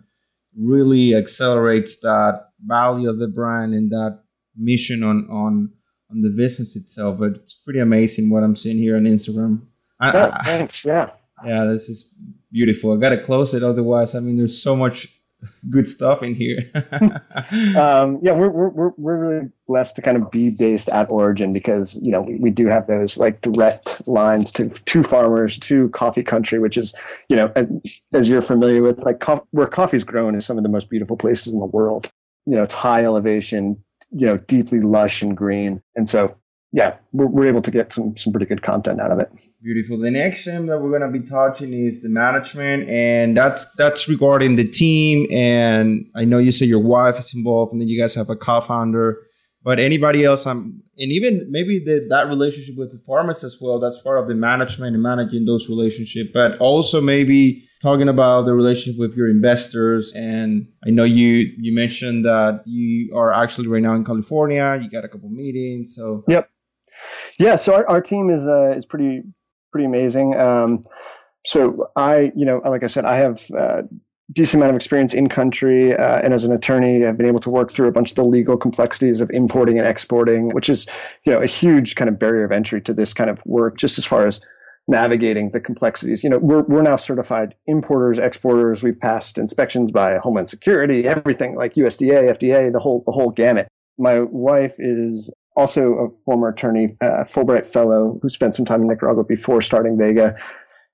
really 0.56 1.16
accelerates 1.16 1.98
that 2.02 2.50
value 2.66 3.10
of 3.10 3.18
the 3.18 3.28
brand 3.28 3.74
and 3.74 3.90
that 3.92 4.22
mission 4.56 5.04
on 5.04 5.28
on 5.30 5.72
on 6.12 6.22
the 6.22 6.30
business 6.30 6.76
itself. 6.76 7.20
But 7.20 7.34
it's 7.44 7.56
pretty 7.66 7.80
amazing 7.80 8.30
what 8.30 8.44
I'm 8.44 8.56
seeing 8.56 8.78
here 8.78 8.96
on 8.96 9.04
Instagram. 9.04 9.62
I, 10.00 10.30
thanks. 10.30 10.86
Yeah. 10.86 11.12
Yeah, 11.46 11.66
this 11.66 11.90
is 11.90 12.16
beautiful. 12.52 12.94
I 12.94 12.98
gotta 12.98 13.22
close 13.22 13.54
it, 13.54 13.64
otherwise, 13.64 14.16
I 14.16 14.20
mean, 14.20 14.38
there's 14.38 14.62
so 14.62 14.76
much 14.76 15.13
good 15.70 15.88
stuff 15.88 16.24
in 16.24 16.36
here. 16.36 16.60
um, 17.78 18.20
yeah, 18.22 18.32
we're, 18.32 18.50
we're 18.50 18.90
we're 18.98 19.18
really 19.18 19.50
blessed 19.68 19.96
to 19.96 20.02
kind 20.02 20.18
of 20.18 20.30
be 20.32 20.52
based 20.52 20.90
at 20.90 21.10
Origin 21.10 21.54
because 21.54 21.96
you 21.96 22.12
know 22.12 22.22
we, 22.22 22.36
we 22.36 22.50
do 22.50 22.68
have 22.68 22.88
those 22.88 23.18
like 23.18 23.42
direct 23.42 24.08
lines 24.08 24.52
to 24.54 24.70
to 24.70 25.04
farmers 25.04 25.58
to 25.60 25.90
coffee 25.90 26.24
country, 26.24 26.60
which 26.60 26.78
is 26.78 26.94
you 27.30 27.36
know 27.36 27.52
as 28.14 28.28
you're 28.28 28.42
familiar 28.42 28.84
with, 28.84 29.00
like 29.00 29.20
co- 29.20 29.48
where 29.52 29.68
coffee's 29.68 30.04
grown 30.04 30.36
is 30.36 30.46
some 30.46 30.58
of 30.58 30.64
the 30.64 30.70
most 30.70 30.90
beautiful 30.90 31.18
places 31.18 31.54
in 31.54 31.60
the 31.60 31.66
world. 31.66 32.12
You 32.46 32.56
know, 32.56 32.64
it's 32.64 32.74
high 32.74 33.04
elevation, 33.04 33.82
you 34.12 34.28
know, 34.28 34.38
deeply 34.38 34.82
lush 34.82 35.22
and 35.22 35.36
green, 35.36 35.82
and 35.96 36.10
so 36.10 36.36
yeah, 36.74 36.98
we're, 37.12 37.28
we're, 37.28 37.48
able 37.48 37.62
to 37.62 37.70
get 37.70 37.94
some 37.94 38.18
some 38.18 38.34
pretty 38.34 38.48
good 38.48 38.64
content 38.64 39.00
out 39.00 39.12
of 39.12 39.20
it. 39.20 39.30
Beautiful. 39.62 40.00
The 40.00 40.10
next 40.10 40.46
thing 40.46 40.66
that 40.66 40.80
we're 40.80 40.90
going 40.90 41.14
to 41.14 41.20
be 41.20 41.26
touching 41.26 41.72
is 41.72 42.02
the 42.02 42.10
management, 42.10 42.90
and 42.90 43.38
that's 43.38 43.66
that's 43.76 44.10
regarding 44.10 44.56
the 44.56 44.68
team. 44.68 45.28
And 45.32 46.06
I 46.16 46.26
know 46.26 46.40
you 46.40 46.52
say 46.52 46.66
your 46.66 46.82
wife 46.82 47.20
is 47.20 47.32
involved, 47.36 47.74
and 47.74 47.80
then 47.80 47.88
you 47.88 48.02
guys 48.02 48.16
have 48.16 48.32
a 48.32 48.36
co-founder. 48.36 49.20
But 49.62 49.80
anybody 49.80 50.26
else, 50.26 50.46
I'm, 50.46 50.82
and 50.98 51.12
even 51.12 51.48
maybe 51.50 51.80
the, 51.80 52.06
that 52.10 52.28
relationship 52.28 52.76
with 52.76 52.92
the 52.92 53.00
farmers 53.06 53.44
as 53.46 53.60
well. 53.62 53.80
That's 53.80 54.02
part 54.02 54.20
of 54.20 54.28
the 54.28 54.34
management 54.34 54.96
and 54.96 55.02
managing 55.02 55.46
those 55.46 55.70
relationships. 55.70 56.32
But 56.34 56.58
also 56.58 57.00
maybe 57.00 57.64
talking 57.82 58.10
about 58.10 58.46
the 58.46 58.54
relationship 58.54 59.00
with 59.00 59.14
your 59.16 59.30
investors. 59.30 60.12
And 60.16 60.68
I 60.86 60.90
know 60.90 61.04
you 61.04 61.54
you 61.56 61.72
mentioned 61.74 62.26
that 62.26 62.64
you 62.66 63.16
are 63.16 63.32
actually 63.32 63.68
right 63.68 63.84
now 63.84 63.94
in 63.94 64.04
California. 64.04 64.80
You 64.82 64.90
got 64.90 65.06
a 65.06 65.08
couple 65.08 65.30
meetings, 65.30 65.94
so 65.96 66.24
yep 66.28 66.50
yeah, 67.40 67.56
so 67.56 67.74
our, 67.74 67.88
our 67.88 68.02
team 68.02 68.30
is 68.30 68.48
uh, 68.48 68.74
is 68.76 68.86
pretty 68.86 69.24
pretty 69.72 69.86
amazing. 69.86 70.36
Um, 70.36 70.84
so 71.46 71.90
I, 71.96 72.32
you 72.36 72.46
know, 72.46 72.62
like 72.66 72.84
I 72.84 72.88
said, 72.88 73.06
I 73.06 73.18
have 73.18 73.46
a 73.52 73.58
uh, 73.58 73.82
decent 74.32 74.62
amount 74.62 74.72
of 74.72 74.76
experience 74.76 75.14
in 75.14 75.28
country, 75.28 75.96
uh, 75.96 76.22
and 76.22 76.34
as 76.34 76.46
an 76.46 76.52
attorney, 76.54 77.06
I've 77.06 77.18
been 77.18 77.28
able 77.28 77.40
to 77.40 77.50
work 77.50 77.72
through 77.72 77.88
a 77.88 77.92
bunch 77.92 78.12
of 78.12 78.16
the 78.16 78.24
legal 78.24 78.56
complexities 78.56 79.20
of 79.20 79.30
importing 79.32 79.78
and 79.78 79.88
exporting, 79.88 80.50
which 80.54 80.70
is, 80.70 80.86
you 81.26 81.32
know, 81.32 81.42
a 81.42 81.48
huge 81.48 81.96
kind 81.96 82.10
of 82.10 82.18
barrier 82.18 82.46
of 82.46 82.52
entry 82.52 82.82
to 82.82 82.94
this 82.94 83.14
kind 83.14 83.30
of 83.30 83.46
work, 83.46 83.78
just 83.78 83.98
as 83.98 84.06
far 84.06 84.26
as 84.26 84.40
navigating 84.88 85.52
the 85.52 85.60
complexities. 85.60 86.24
You 86.24 86.30
know, 86.30 86.38
we're 86.38 86.64
we're 86.64 86.82
now 86.82 86.96
certified 86.96 87.56
importers, 87.68 88.20
exporters. 88.20 88.84
We've 88.84 89.00
passed 89.00 89.38
inspections 89.38 89.92
by 89.92 90.18
Homeland 90.18 90.50
Security, 90.50 91.06
everything 91.06 91.56
like 91.56 91.76
USDA, 91.76 92.38
FDA, 92.38 92.72
the 92.72 92.80
whole 92.80 93.04
the 93.06 93.12
whole 93.12 93.32
gamut. 93.32 93.68
My 93.98 94.20
wife 94.22 94.76
is 94.80 95.30
also 95.56 95.94
a 95.94 96.10
former 96.26 96.50
attorney, 96.50 96.96
uh, 97.02 97.24
Fulbright 97.24 97.66
fellow 97.66 98.20
who 98.22 98.30
spent 98.30 98.56
some 98.56 98.66
time 98.66 98.82
in 98.82 98.88
Nicaragua 98.88 99.24
before 99.24 99.62
starting 99.62 99.98
Vega. 99.98 100.36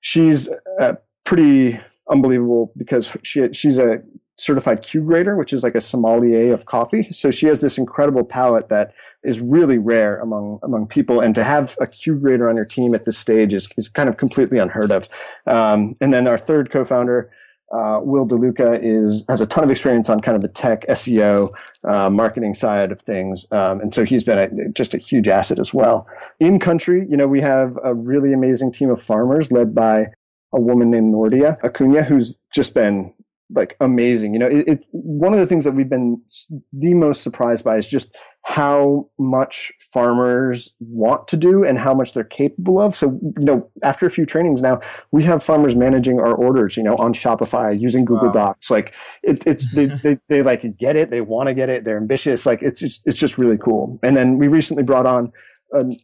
She's 0.00 0.48
uh, 0.80 0.94
pretty 1.24 1.78
unbelievable 2.10 2.72
because 2.76 3.16
she 3.22 3.52
she's 3.52 3.78
a 3.78 4.02
certified 4.40 4.82
Q 4.82 5.02
grader, 5.02 5.36
which 5.36 5.52
is 5.52 5.62
like 5.62 5.74
a 5.74 5.80
sommelier 5.80 6.54
of 6.54 6.64
coffee. 6.64 7.08
So 7.12 7.30
she 7.30 7.46
has 7.46 7.60
this 7.60 7.76
incredible 7.76 8.24
palate 8.24 8.68
that 8.70 8.92
is 9.22 9.38
really 9.40 9.78
rare 9.78 10.18
among 10.18 10.58
among 10.62 10.86
people. 10.86 11.20
And 11.20 11.34
to 11.34 11.44
have 11.44 11.76
a 11.80 11.86
Q 11.86 12.16
grader 12.16 12.48
on 12.48 12.56
your 12.56 12.64
team 12.64 12.94
at 12.94 13.04
this 13.04 13.18
stage 13.18 13.52
is, 13.54 13.68
is 13.76 13.88
kind 13.88 14.08
of 14.08 14.16
completely 14.16 14.58
unheard 14.58 14.90
of. 14.90 15.08
Um, 15.46 15.94
and 16.00 16.12
then 16.12 16.26
our 16.26 16.38
third 16.38 16.70
co-founder, 16.70 17.30
uh, 17.70 18.00
Will 18.02 18.26
DeLuca 18.26 18.80
is 18.82 19.24
has 19.28 19.40
a 19.40 19.46
ton 19.46 19.64
of 19.64 19.70
experience 19.70 20.08
on 20.08 20.20
kind 20.20 20.36
of 20.36 20.42
the 20.42 20.48
tech 20.48 20.86
SEO 20.88 21.50
uh, 21.84 22.10
marketing 22.10 22.54
side 22.54 22.90
of 22.90 23.00
things, 23.00 23.46
um, 23.52 23.80
and 23.80 23.94
so 23.94 24.04
he's 24.04 24.24
been 24.24 24.38
a, 24.38 24.68
just 24.70 24.94
a 24.94 24.98
huge 24.98 25.28
asset 25.28 25.58
as 25.58 25.72
well. 25.72 26.06
In 26.40 26.58
country, 26.58 27.06
you 27.08 27.16
know, 27.16 27.28
we 27.28 27.40
have 27.40 27.78
a 27.84 27.94
really 27.94 28.32
amazing 28.32 28.72
team 28.72 28.90
of 28.90 29.00
farmers 29.00 29.52
led 29.52 29.74
by 29.74 30.06
a 30.52 30.60
woman 30.60 30.90
named 30.90 31.14
Nordia 31.14 31.62
Acuna, 31.62 32.02
who's 32.02 32.38
just 32.52 32.74
been 32.74 33.14
like 33.52 33.76
amazing. 33.80 34.32
You 34.32 34.40
know, 34.40 34.46
it, 34.46 34.64
it's 34.66 34.88
one 34.92 35.32
of 35.32 35.40
the 35.40 35.46
things 35.46 35.64
that 35.64 35.72
we've 35.72 35.88
been 35.88 36.22
the 36.72 36.94
most 36.94 37.22
surprised 37.22 37.64
by 37.64 37.76
is 37.76 37.88
just 37.88 38.16
how 38.42 39.08
much 39.18 39.70
farmers 39.78 40.70
want 40.80 41.28
to 41.28 41.36
do 41.36 41.62
and 41.62 41.78
how 41.78 41.92
much 41.92 42.14
they're 42.14 42.24
capable 42.24 42.80
of. 42.80 42.96
So, 42.96 43.18
you 43.38 43.44
know, 43.44 43.70
after 43.82 44.06
a 44.06 44.10
few 44.10 44.24
trainings 44.24 44.62
now, 44.62 44.80
we 45.12 45.22
have 45.24 45.42
farmers 45.42 45.76
managing 45.76 46.18
our 46.18 46.34
orders, 46.34 46.76
you 46.76 46.82
know, 46.82 46.96
on 46.96 47.12
Shopify 47.12 47.78
using 47.78 48.04
Google 48.04 48.28
wow. 48.28 48.32
Docs. 48.32 48.70
Like 48.70 48.94
it, 49.22 49.46
it's, 49.46 49.72
they, 49.74 49.86
they, 50.02 50.18
they 50.28 50.42
like 50.42 50.76
get 50.78 50.96
it. 50.96 51.10
They 51.10 51.20
want 51.20 51.48
to 51.48 51.54
get 51.54 51.68
it. 51.68 51.84
They're 51.84 51.98
ambitious. 51.98 52.46
Like 52.46 52.62
it's 52.62 52.80
just, 52.80 53.02
it's 53.04 53.18
just 53.18 53.36
really 53.36 53.58
cool. 53.58 53.98
And 54.02 54.16
then 54.16 54.38
we 54.38 54.48
recently 54.48 54.82
brought 54.82 55.06
on 55.06 55.32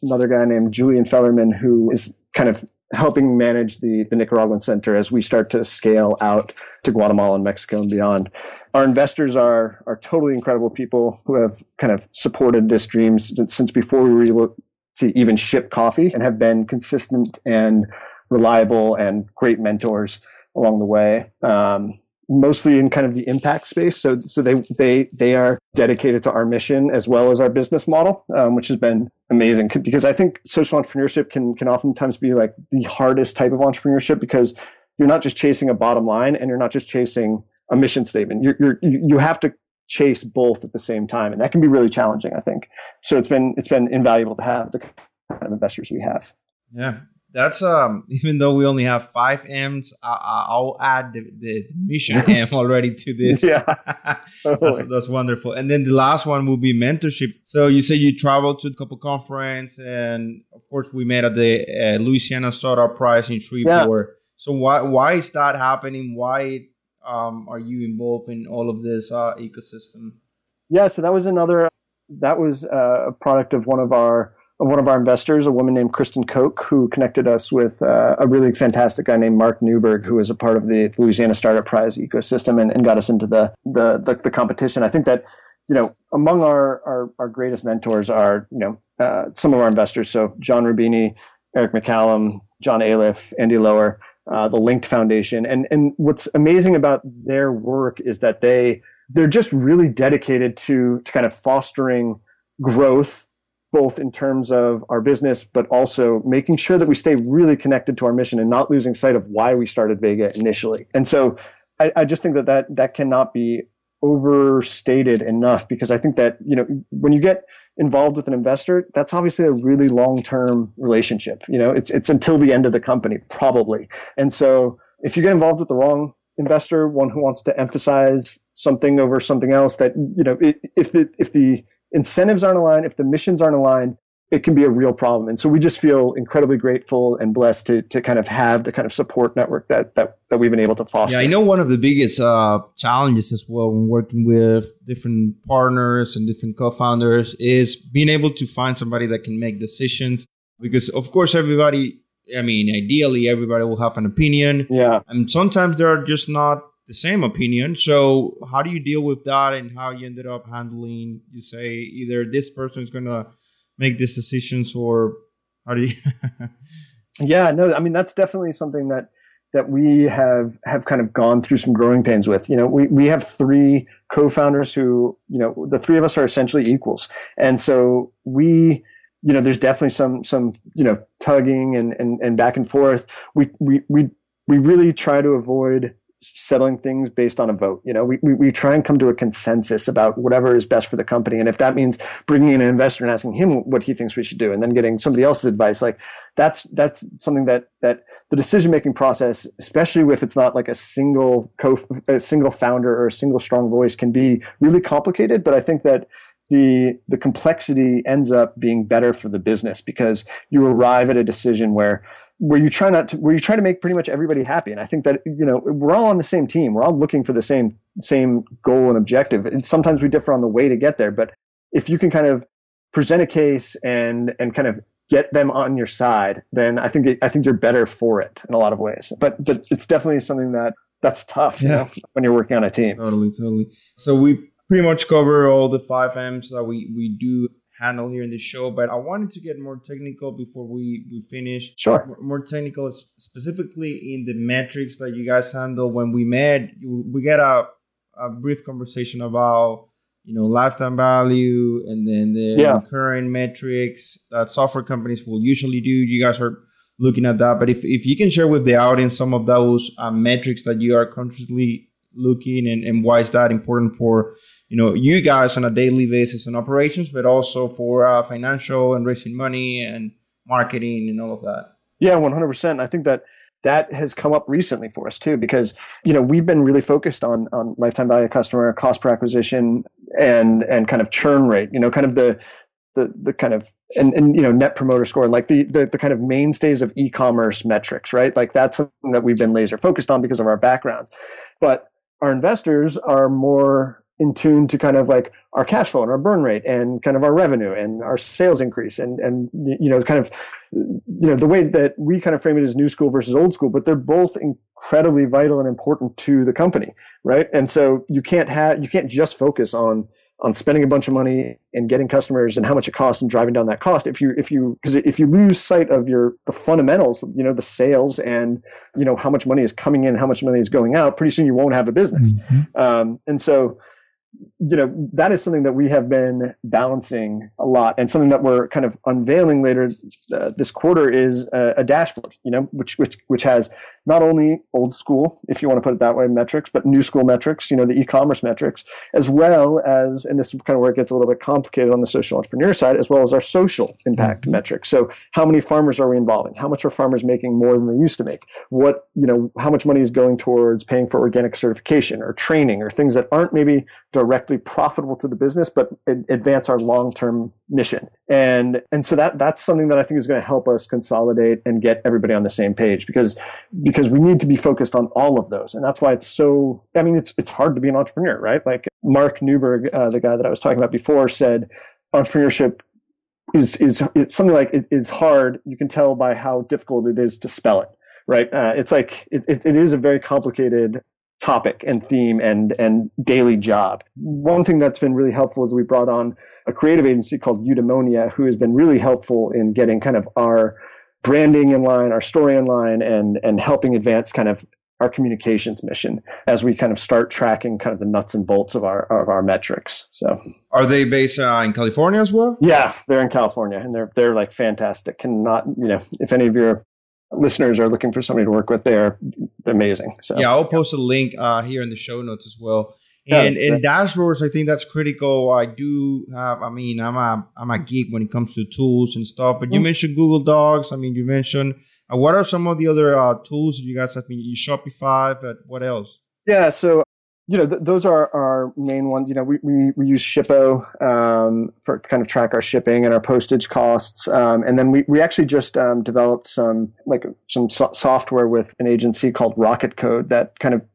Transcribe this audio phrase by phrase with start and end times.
[0.02, 4.96] another guy named Julian Fellerman, who is kind of helping manage the, the Nicaraguan center
[4.96, 6.52] as we start to scale out
[6.84, 8.30] to Guatemala and Mexico and beyond.
[8.74, 13.54] Our investors are are totally incredible people who have kind of supported this dream since,
[13.54, 14.56] since before we were able
[14.96, 17.86] to even ship coffee and have been consistent and
[18.30, 20.20] reliable and great mentors
[20.54, 21.30] along the way.
[21.42, 23.96] Um, mostly in kind of the impact space.
[24.00, 27.86] So, so they they they are dedicated to our mission as well as our business
[27.86, 29.70] model, um, which has been amazing.
[29.82, 34.18] Because I think social entrepreneurship can can oftentimes be like the hardest type of entrepreneurship
[34.18, 34.54] because
[34.98, 38.42] you're not just chasing a bottom line and you're not just chasing a mission statement.
[38.42, 39.54] You're, you're you have to
[39.88, 42.32] chase both at the same time, and that can be really challenging.
[42.34, 42.68] I think
[43.02, 43.16] so.
[43.16, 46.32] It's been it's been invaluable to have the kind of investors we have.
[46.74, 47.00] Yeah,
[47.36, 48.04] that's um.
[48.08, 52.94] Even though we only have five M's, I, will add the, the mission M already
[52.94, 53.44] to this.
[53.44, 53.62] Yeah,
[54.44, 55.52] that's, that's wonderful.
[55.52, 57.34] And then the last one will be mentorship.
[57.44, 61.34] So you say you traveled to a couple conference, and of course we met at
[61.34, 64.06] the uh, Louisiana Startup Prize in Shreveport.
[64.08, 64.14] Yeah.
[64.38, 66.16] So why why is that happening?
[66.16, 66.60] Why
[67.06, 70.12] um, are you involved in all of this uh, ecosystem?
[70.70, 71.68] Yeah, so that was another.
[72.08, 75.52] That was uh, a product of one of our of one of our investors, a
[75.52, 79.60] woman named Kristen Koch, who connected us with uh, a really fantastic guy named Mark
[79.60, 83.08] Newberg, who is a part of the Louisiana Startup Prize ecosystem and, and got us
[83.08, 84.82] into the, the, the the competition.
[84.82, 85.24] I think that
[85.68, 89.68] you know among our our, our greatest mentors are you know uh, some of our
[89.68, 90.08] investors.
[90.08, 91.14] So John Rubini,
[91.54, 94.00] Eric McCallum, John Aliff, Andy Lower.
[94.30, 95.46] uh, the Linked Foundation.
[95.46, 101.00] And and what's amazing about their work is that they they're just really dedicated to
[101.04, 102.20] to kind of fostering
[102.60, 103.28] growth
[103.72, 107.98] both in terms of our business, but also making sure that we stay really connected
[107.98, 110.86] to our mission and not losing sight of why we started Vega initially.
[110.94, 111.36] And so
[111.80, 113.62] I, I just think that, that that cannot be
[114.02, 117.44] overstated enough because I think that, you know, when you get
[117.76, 121.42] involved with an investor, that's obviously a really long-term relationship.
[121.48, 123.88] You know, it's it's until the end of the company, probably.
[124.16, 128.38] And so if you get involved with the wrong investor, one who wants to emphasize
[128.52, 132.96] something over something else that, you know, if the if the incentives aren't aligned, if
[132.96, 133.96] the missions aren't aligned,
[134.32, 135.28] it can be a real problem.
[135.28, 138.72] And so we just feel incredibly grateful and blessed to, to kind of have the
[138.72, 141.16] kind of support network that, that, that we've been able to foster.
[141.16, 145.36] Yeah, I know one of the biggest uh, challenges as well when working with different
[145.46, 150.26] partners and different co-founders is being able to find somebody that can make decisions.
[150.58, 152.00] Because of course, everybody,
[152.36, 154.66] I mean, ideally, everybody will have an opinion.
[154.68, 155.00] Yeah.
[155.06, 157.76] And sometimes they're just not the same opinion.
[157.76, 161.74] So how do you deal with that and how you ended up handling, you say
[161.74, 163.26] either this person is to
[163.78, 165.14] make these decisions or
[165.66, 165.94] how do you
[167.20, 169.10] yeah no i mean that's definitely something that
[169.52, 172.50] that we have have kind of gone through some growing pains with.
[172.50, 176.24] You know we, we have three co-founders who you know the three of us are
[176.24, 177.08] essentially equals.
[177.38, 178.84] And so we
[179.22, 183.06] you know there's definitely some some you know tugging and and, and back and forth.
[183.34, 184.10] We we we
[184.46, 187.82] we really try to avoid settling things based on a vote.
[187.84, 190.86] You know, we, we, we, try and come to a consensus about whatever is best
[190.88, 191.38] for the company.
[191.38, 194.24] And if that means bringing in an investor and asking him what he thinks we
[194.24, 196.00] should do and then getting somebody else's advice, like
[196.36, 200.74] that's, that's something that, that the decision making process, especially if it's not like a
[200.74, 201.76] single co,
[202.08, 205.44] a single founder or a single strong voice can be really complicated.
[205.44, 206.08] But I think that
[206.48, 211.24] the the complexity ends up being better for the business because you arrive at a
[211.24, 212.04] decision where
[212.38, 214.70] where you try not to where you try to make pretty much everybody happy.
[214.70, 216.74] And i think that you know we're all on the same team.
[216.74, 219.46] We're all looking for the same same goal and objective.
[219.46, 221.10] And sometimes we differ on the way to get there.
[221.10, 221.32] But
[221.72, 222.44] if you can kind of
[222.92, 227.06] present a case and and kind of get them on your side then i think
[227.06, 229.12] it, i think you're better for it in a lot of ways.
[229.18, 231.68] But but it's definitely something that that's tough yeah.
[231.68, 232.96] You know, when you're working on a team.
[232.96, 233.68] Totally totally.
[233.96, 238.22] So we pretty much cover all the five m's that we we do handle here
[238.22, 241.72] in the show, but I wanted to get more technical before we, we finish.
[241.76, 242.16] Sure.
[242.20, 245.90] More technical, specifically in the metrics that you guys handle.
[245.90, 247.68] When we met, we get a,
[248.18, 249.88] a brief conversation about
[250.24, 252.72] you know lifetime value and then the yeah.
[252.72, 255.90] recurring metrics that software companies will usually do.
[255.90, 256.58] You guys are
[256.98, 259.90] looking at that, but if, if you can share with the audience some of those
[259.98, 264.34] uh, metrics that you are consciously looking and, and why is that important for
[264.68, 268.94] you know you guys on a daily basis in operations, but also for uh, financial
[268.94, 270.12] and raising money and
[270.46, 271.72] marketing and all of that.
[271.98, 272.80] Yeah, one hundred percent.
[272.80, 273.24] I think that
[273.62, 275.74] that has come up recently for us too, because
[276.04, 279.84] you know we've been really focused on on lifetime value customer, cost per acquisition,
[280.18, 281.70] and and kind of churn rate.
[281.72, 282.38] You know, kind of the
[282.96, 285.98] the the kind of and, and you know net promoter score like the, the the
[285.98, 290.10] kind of mainstays of e-commerce metrics right like that's something that we've been laser focused
[290.10, 291.10] on because of our backgrounds
[291.60, 291.90] but
[292.22, 296.18] our investors are more in tune to kind of like our cash flow and our
[296.18, 300.00] burn rate and kind of our revenue and our sales increase and and you know
[300.02, 300.30] kind of
[300.72, 303.52] you know the way that we kind of frame it as new school versus old
[303.52, 306.92] school but they're both incredibly vital and important to the company
[307.26, 307.48] right?
[307.52, 310.08] And so you can't have you can't just focus on
[310.40, 313.30] on spending a bunch of money and getting customers and how much it costs and
[313.30, 314.06] driving down that cost.
[314.06, 317.52] If you if you because if you lose sight of your the fundamentals you know
[317.52, 318.62] the sales and
[318.96, 321.32] you know how much money is coming in how much money is going out pretty
[321.32, 322.32] soon you won't have a business.
[322.32, 322.80] Mm-hmm.
[322.80, 323.78] um, and so
[324.58, 328.42] you know that is something that we have been balancing a lot and something that
[328.42, 329.90] we're kind of unveiling later
[330.32, 333.70] uh, this quarter is a, a, dashboard you know which which which has
[334.06, 337.02] not only old school if you want to put it that way metrics but new
[337.02, 340.80] school metrics you know the e-commerce metrics as well as and this is kind of
[340.80, 343.32] where it gets a little bit complicated on the social entrepreneur side as well as
[343.32, 344.52] our social impact mm-hmm.
[344.52, 347.86] metrics so how many farmers are we involving how much are farmers making more than
[347.86, 351.20] they used to make what you know how much money is going towards paying for
[351.20, 355.90] organic certification or training or things that aren't maybe directly profitable to the business, but
[356.06, 358.08] advance our long-term mission.
[358.28, 361.60] And and so that that's something that I think is going to help us consolidate
[361.66, 363.36] and get everybody on the same page because
[363.82, 365.74] because we need to be focused on all of those.
[365.74, 366.82] And that's why it's so.
[366.94, 368.64] I mean, it's it's hard to be an entrepreneur, right?
[368.64, 371.70] Like Mark Newberg, uh, the guy that I was talking about before, said
[372.14, 372.80] entrepreneurship
[373.54, 375.60] is is it's something like it is hard.
[375.64, 377.88] You can tell by how difficult it is to spell it
[378.26, 378.52] right?
[378.52, 381.02] Uh, it's like it, it, it is a very complicated
[381.40, 384.02] topic and theme and and daily job.
[384.16, 388.32] One thing that's been really helpful is we brought on a creative agency called Eudemonia,
[388.32, 390.76] who has been really helpful in getting kind of our
[391.26, 394.64] branding in line, our story in line, and and helping advance kind of
[395.00, 398.74] our communications mission as we kind of start tracking kind of the nuts and bolts
[398.74, 400.06] of our of our metrics.
[400.12, 402.56] So, are they based uh, in California as well?
[402.60, 405.18] Yeah, they're in California, and they're they're like fantastic.
[405.18, 406.86] Cannot you know if any of your
[407.32, 409.18] listeners are looking for somebody to work with, they're
[409.66, 410.16] amazing.
[410.22, 412.94] So yeah, I'll post a link uh, here in the show notes as well.
[413.28, 415.50] And yeah, and dashboards, I think that's critical.
[415.50, 416.62] I do have.
[416.62, 419.58] I mean, I'm a I'm a geek when it comes to tools and stuff.
[419.58, 419.84] But you mm-hmm.
[419.84, 420.92] mentioned Google Docs.
[420.92, 421.74] I mean, you mentioned
[422.12, 424.24] uh, what are some of the other uh, tools you guys have?
[424.24, 426.20] I mean, you Shopify, but what else?
[426.46, 427.02] Yeah, so
[427.48, 429.28] you know th- those are our main ones.
[429.28, 433.12] You know, we we, we use Shippo um, for kind of track our shipping and
[433.12, 437.68] our postage costs, um, and then we we actually just um, developed some like some
[437.68, 440.86] so- software with an agency called Rocket Code that kind of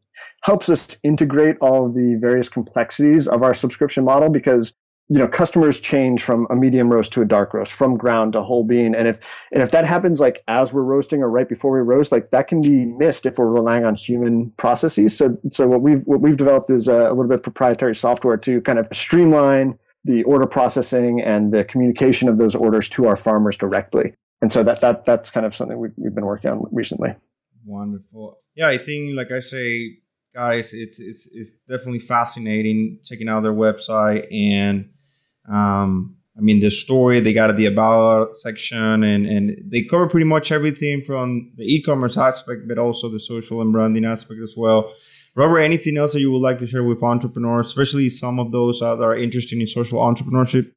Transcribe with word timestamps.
helps 0.42 0.70
us 0.70 0.98
integrate 1.04 1.58
all 1.62 1.86
of 1.86 1.94
the 1.94 2.16
various 2.20 2.50
complexities 2.50 3.28
of 3.28 3.44
our 3.44 3.54
subscription 3.54 4.04
model 4.04 4.30
because 4.30 4.74
you 5.12 5.18
know 5.18 5.28
customers 5.28 5.80
change 5.80 6.24
from 6.24 6.48
a 6.50 6.56
medium 6.56 6.90
roast 6.90 7.12
to 7.12 7.22
a 7.22 7.26
dark 7.26 7.54
roast 7.54 7.74
from 7.74 7.96
ground 7.96 8.32
to 8.32 8.42
whole 8.42 8.64
bean. 8.64 8.96
And 8.96 9.10
if 9.10 9.20
and 9.52 9.62
if 9.62 9.72
that 9.72 9.86
happens 9.86 10.22
like 10.22 10.42
as 10.48 10.72
we're 10.72 10.84
roasting 10.84 11.22
or 11.22 11.30
right 11.30 11.50
before 11.50 11.72
we 11.72 11.80
roast 11.80 12.14
like 12.14 12.32
that 12.32 12.48
can 12.48 12.62
be 12.62 12.86
missed 12.86 13.26
if 13.26 13.38
we're 13.38 13.50
relying 13.50 13.84
on 13.84 13.96
human 13.96 14.52
processes. 14.52 15.18
So 15.18 15.38
so 15.50 15.68
what 15.68 15.82
we've 15.82 16.02
what 16.04 16.22
we've 16.22 16.38
developed 16.38 16.70
is 16.70 16.88
a, 16.88 17.10
a 17.10 17.14
little 17.14 17.28
bit 17.28 17.44
proprietary 17.44 17.94
software 17.94 18.38
to 18.38 18.62
kind 18.62 18.80
of 18.80 18.88
streamline 18.94 19.78
the 20.06 20.24
order 20.24 20.48
processing 20.48 21.22
and 21.22 21.54
the 21.54 21.66
communication 21.66 22.30
of 22.30 22.38
those 22.38 22.56
orders 22.56 22.90
to 22.90 23.06
our 23.06 23.18
farmers 23.18 23.58
directly. 23.58 24.14
And 24.42 24.50
so 24.50 24.64
that 24.64 24.80
that 24.80 25.06
that's 25.06 25.30
kind 25.30 25.46
of 25.46 25.54
something 25.54 25.78
we've, 25.78 25.92
we've 25.98 26.16
been 26.16 26.26
working 26.26 26.50
on 26.50 26.64
recently. 26.72 27.16
Wonderful. 27.66 28.40
Yeah 28.56 28.70
i 28.70 28.78
think 28.78 29.16
like 29.16 29.32
i 29.32 29.40
say 29.40 29.98
guys, 30.34 30.74
it's 30.74 31.00
it's 31.00 31.28
it's 31.34 31.52
definitely 31.67 32.00
fascinating 32.00 33.00
checking 33.04 33.30
out 33.30 33.44
their 33.44 33.54
website 33.54 34.28
and 34.34 34.89
um, 35.52 36.15
I 36.38 36.41
mean 36.41 36.60
the 36.60 36.70
story 36.70 37.20
they 37.20 37.34
got 37.34 37.56
the 37.56 37.65
about 37.65 38.38
section 38.38 39.04
and 39.04 39.26
and 39.26 39.58
they 39.72 39.84
cover 39.84 40.08
pretty 40.08 40.26
much 40.26 40.52
everything 40.52 41.04
from 41.04 41.52
the 41.56 41.63
e-commerce 41.63 42.17
aspect, 42.17 42.67
but 42.67 42.78
also 42.78 43.10
the 43.10 43.20
social 43.20 43.62
and 43.62 43.72
branding 43.72 44.06
aspect 44.06 44.41
as 44.41 44.56
well. 44.56 44.94
Robert, 45.36 45.60
anything 45.60 45.98
else 45.98 46.13
that 46.13 46.20
you 46.20 46.32
would 46.32 46.41
like 46.41 46.60
to 46.60 46.67
share 46.67 46.84
with 46.84 47.02
entrepreneurs, 47.02 47.67
especially 47.67 48.10
some 48.10 48.38
of 48.38 48.52
those 48.52 48.82
that 48.82 49.02
are 49.02 49.15
interested 49.15 49.60
in 49.60 49.67
social 49.67 50.00
entrepreneurship? 50.00 50.72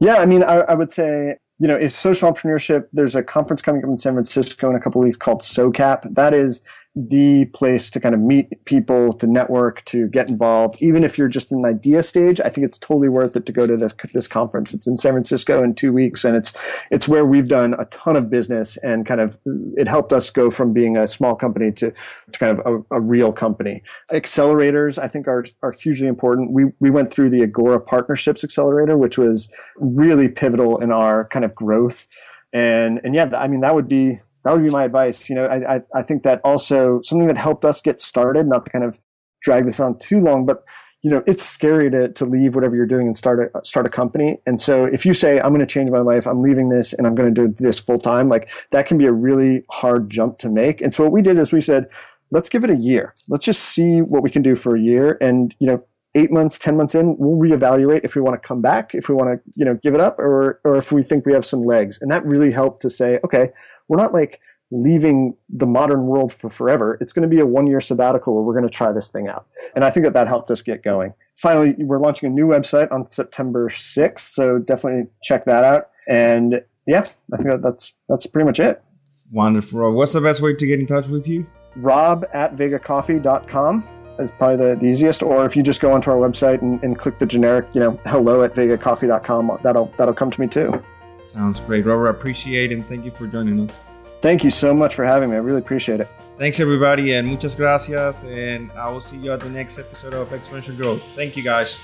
Yeah, 0.00 0.16
I 0.16 0.26
mean, 0.26 0.42
I, 0.42 0.60
I 0.60 0.74
would 0.74 0.90
say 0.90 1.36
you 1.62 1.68
know, 1.68 1.76
it's 1.76 1.94
social 1.94 2.32
entrepreneurship. 2.32 2.88
There's 2.92 3.14
a 3.14 3.22
conference 3.22 3.62
coming 3.62 3.84
up 3.84 3.88
in 3.88 3.96
San 3.96 4.14
Francisco 4.14 4.68
in 4.68 4.74
a 4.74 4.80
couple 4.80 5.00
weeks 5.00 5.16
called 5.16 5.42
SOCAP. 5.42 6.12
That 6.16 6.34
is 6.34 6.60
the 6.94 7.46
place 7.46 7.88
to 7.88 7.98
kind 7.98 8.14
of 8.14 8.20
meet 8.20 8.62
people, 8.66 9.14
to 9.14 9.26
network, 9.26 9.82
to 9.86 10.08
get 10.08 10.28
involved. 10.28 10.82
Even 10.82 11.04
if 11.04 11.16
you're 11.16 11.28
just 11.28 11.50
in 11.50 11.58
an 11.58 11.64
idea 11.64 12.02
stage, 12.02 12.38
I 12.38 12.50
think 12.50 12.66
it's 12.66 12.76
totally 12.76 13.08
worth 13.08 13.34
it 13.34 13.46
to 13.46 13.52
go 13.52 13.66
to 13.66 13.78
this 13.78 13.94
this 14.12 14.26
conference. 14.26 14.74
It's 14.74 14.86
in 14.86 14.98
San 14.98 15.12
Francisco 15.12 15.62
in 15.62 15.74
two 15.74 15.92
weeks, 15.92 16.22
and 16.22 16.36
it's 16.36 16.52
it's 16.90 17.08
where 17.08 17.24
we've 17.24 17.48
done 17.48 17.74
a 17.78 17.86
ton 17.86 18.14
of 18.14 18.28
business 18.28 18.76
and 18.78 19.06
kind 19.06 19.22
of 19.22 19.38
it 19.76 19.88
helped 19.88 20.12
us 20.12 20.28
go 20.28 20.50
from 20.50 20.74
being 20.74 20.98
a 20.98 21.08
small 21.08 21.34
company 21.34 21.72
to, 21.72 21.92
to 22.30 22.38
kind 22.38 22.58
of 22.58 22.84
a, 22.90 22.96
a 22.96 23.00
real 23.00 23.32
company. 23.32 23.82
Accelerators, 24.10 24.98
I 24.98 25.08
think, 25.08 25.26
are 25.28 25.46
are 25.62 25.72
hugely 25.72 26.08
important. 26.08 26.52
We 26.52 26.66
we 26.78 26.90
went 26.90 27.10
through 27.10 27.30
the 27.30 27.42
Agora 27.42 27.80
Partnerships 27.80 28.44
Accelerator, 28.44 28.98
which 28.98 29.16
was 29.16 29.50
really 29.76 30.28
pivotal 30.28 30.76
in 30.78 30.92
our 30.92 31.26
kind 31.28 31.46
of 31.46 31.54
growth. 31.54 32.06
And 32.52 33.00
and 33.02 33.14
yeah, 33.14 33.30
I 33.34 33.48
mean 33.48 33.60
that 33.60 33.74
would 33.74 33.88
be 33.88 34.18
that 34.44 34.52
would 34.52 34.64
be 34.64 34.70
my 34.70 34.84
advice. 34.84 35.28
You 35.28 35.36
know, 35.36 35.46
I, 35.46 35.76
I, 35.76 35.80
I 35.94 36.02
think 36.02 36.22
that 36.24 36.40
also 36.44 37.00
something 37.02 37.28
that 37.28 37.36
helped 37.36 37.64
us 37.64 37.80
get 37.80 38.00
started, 38.00 38.46
not 38.46 38.64
to 38.66 38.70
kind 38.70 38.84
of 38.84 38.98
drag 39.42 39.66
this 39.66 39.80
on 39.80 39.98
too 39.98 40.20
long, 40.20 40.46
but 40.46 40.64
you 41.02 41.10
know, 41.10 41.22
it's 41.26 41.42
scary 41.42 41.90
to, 41.90 42.08
to 42.12 42.24
leave 42.24 42.54
whatever 42.54 42.76
you're 42.76 42.86
doing 42.86 43.08
and 43.08 43.16
start 43.16 43.52
a, 43.54 43.64
start 43.64 43.86
a 43.86 43.88
company. 43.88 44.38
And 44.46 44.60
so 44.60 44.84
if 44.84 45.04
you 45.04 45.14
say, 45.14 45.40
I'm 45.40 45.48
going 45.48 45.58
to 45.58 45.66
change 45.66 45.90
my 45.90 46.00
life, 46.00 46.26
I'm 46.26 46.40
leaving 46.40 46.68
this 46.68 46.92
and 46.92 47.06
I'm 47.06 47.16
going 47.16 47.34
to 47.34 47.48
do 47.48 47.54
this 47.58 47.80
full 47.80 47.98
time, 47.98 48.28
like 48.28 48.48
that 48.70 48.86
can 48.86 48.98
be 48.98 49.06
a 49.06 49.12
really 49.12 49.64
hard 49.70 50.10
jump 50.10 50.38
to 50.38 50.48
make. 50.48 50.80
And 50.80 50.94
so 50.94 51.02
what 51.02 51.12
we 51.12 51.20
did 51.20 51.38
is 51.38 51.52
we 51.52 51.60
said, 51.60 51.88
let's 52.30 52.48
give 52.48 52.62
it 52.62 52.70
a 52.70 52.76
year. 52.76 53.14
Let's 53.28 53.44
just 53.44 53.62
see 53.64 53.98
what 53.98 54.22
we 54.22 54.30
can 54.30 54.42
do 54.42 54.54
for 54.54 54.76
a 54.76 54.80
year. 54.80 55.18
And, 55.20 55.54
you 55.58 55.66
know, 55.66 55.84
eight 56.14 56.30
months, 56.30 56.58
10 56.58 56.76
months 56.76 56.94
in, 56.94 57.16
we'll 57.18 57.38
reevaluate 57.38 58.02
if 58.04 58.14
we 58.14 58.20
want 58.20 58.40
to 58.40 58.46
come 58.46 58.60
back, 58.60 58.94
if 58.94 59.08
we 59.08 59.14
want 59.14 59.30
to, 59.30 59.52
you 59.56 59.64
know, 59.64 59.78
give 59.82 59.94
it 59.94 60.00
up 60.00 60.20
or, 60.20 60.60
or 60.62 60.76
if 60.76 60.92
we 60.92 61.02
think 61.02 61.26
we 61.26 61.32
have 61.32 61.44
some 61.44 61.64
legs. 61.64 61.98
And 62.00 62.10
that 62.12 62.24
really 62.24 62.52
helped 62.52 62.80
to 62.82 62.90
say, 62.90 63.18
okay, 63.24 63.50
we're 63.92 63.98
not 63.98 64.14
like 64.14 64.40
leaving 64.70 65.36
the 65.50 65.66
modern 65.66 66.06
world 66.06 66.32
for 66.32 66.48
forever. 66.48 66.96
It's 66.98 67.12
going 67.12 67.28
to 67.28 67.28
be 67.28 67.40
a 67.40 67.46
one 67.46 67.66
year 67.66 67.82
sabbatical 67.82 68.34
where 68.34 68.42
we're 68.42 68.54
going 68.54 68.64
to 68.64 68.74
try 68.74 68.90
this 68.90 69.10
thing 69.10 69.28
out. 69.28 69.46
And 69.76 69.84
I 69.84 69.90
think 69.90 70.04
that 70.04 70.14
that 70.14 70.28
helped 70.28 70.50
us 70.50 70.62
get 70.62 70.82
going. 70.82 71.12
Finally, 71.36 71.74
we're 71.76 71.98
launching 71.98 72.26
a 72.28 72.32
new 72.32 72.46
website 72.46 72.90
on 72.90 73.06
September 73.06 73.68
6th. 73.68 74.20
So 74.20 74.58
definitely 74.58 75.10
check 75.22 75.44
that 75.44 75.62
out. 75.62 75.90
And 76.08 76.62
yeah, 76.86 77.04
I 77.34 77.36
think 77.36 77.48
that 77.48 77.60
that's, 77.62 77.92
that's 78.08 78.24
pretty 78.24 78.46
much 78.46 78.58
it. 78.60 78.82
Wonderful. 79.30 79.92
What's 79.92 80.14
the 80.14 80.22
best 80.22 80.40
way 80.40 80.54
to 80.54 80.66
get 80.66 80.80
in 80.80 80.86
touch 80.86 81.06
with 81.06 81.26
you? 81.26 81.46
Rob 81.76 82.24
at 82.32 82.56
vegacoffee.com 82.56 83.84
is 84.18 84.32
probably 84.32 84.56
the, 84.56 84.76
the 84.76 84.86
easiest. 84.86 85.22
Or 85.22 85.44
if 85.44 85.54
you 85.54 85.62
just 85.62 85.82
go 85.82 85.92
onto 85.92 86.10
our 86.10 86.16
website 86.16 86.62
and, 86.62 86.82
and 86.82 86.98
click 86.98 87.18
the 87.18 87.26
generic, 87.26 87.66
you 87.74 87.80
know, 87.80 88.00
hello 88.06 88.42
at 88.42 88.54
vegacoffee.com, 88.54 89.58
that'll, 89.62 89.92
that'll 89.98 90.14
come 90.14 90.30
to 90.30 90.40
me 90.40 90.46
too. 90.46 90.82
Sounds 91.22 91.60
great. 91.60 91.86
Robert, 91.86 92.08
I 92.08 92.10
appreciate 92.10 92.72
it 92.72 92.74
and 92.74 92.86
thank 92.86 93.04
you 93.04 93.10
for 93.10 93.26
joining 93.26 93.68
us. 93.68 93.76
Thank 94.20 94.44
you 94.44 94.50
so 94.50 94.72
much 94.72 94.94
for 94.94 95.04
having 95.04 95.30
me. 95.30 95.36
I 95.36 95.40
really 95.40 95.58
appreciate 95.58 96.00
it. 96.00 96.08
Thanks, 96.38 96.60
everybody, 96.60 97.12
and 97.12 97.28
muchas 97.28 97.54
gracias. 97.54 98.24
And 98.24 98.70
I 98.72 98.88
will 98.88 99.00
see 99.00 99.16
you 99.16 99.32
at 99.32 99.40
the 99.40 99.50
next 99.50 99.78
episode 99.78 100.14
of 100.14 100.28
Exponential 100.30 100.76
Growth. 100.76 101.02
Thank 101.14 101.36
you, 101.36 101.42
guys. 101.42 101.78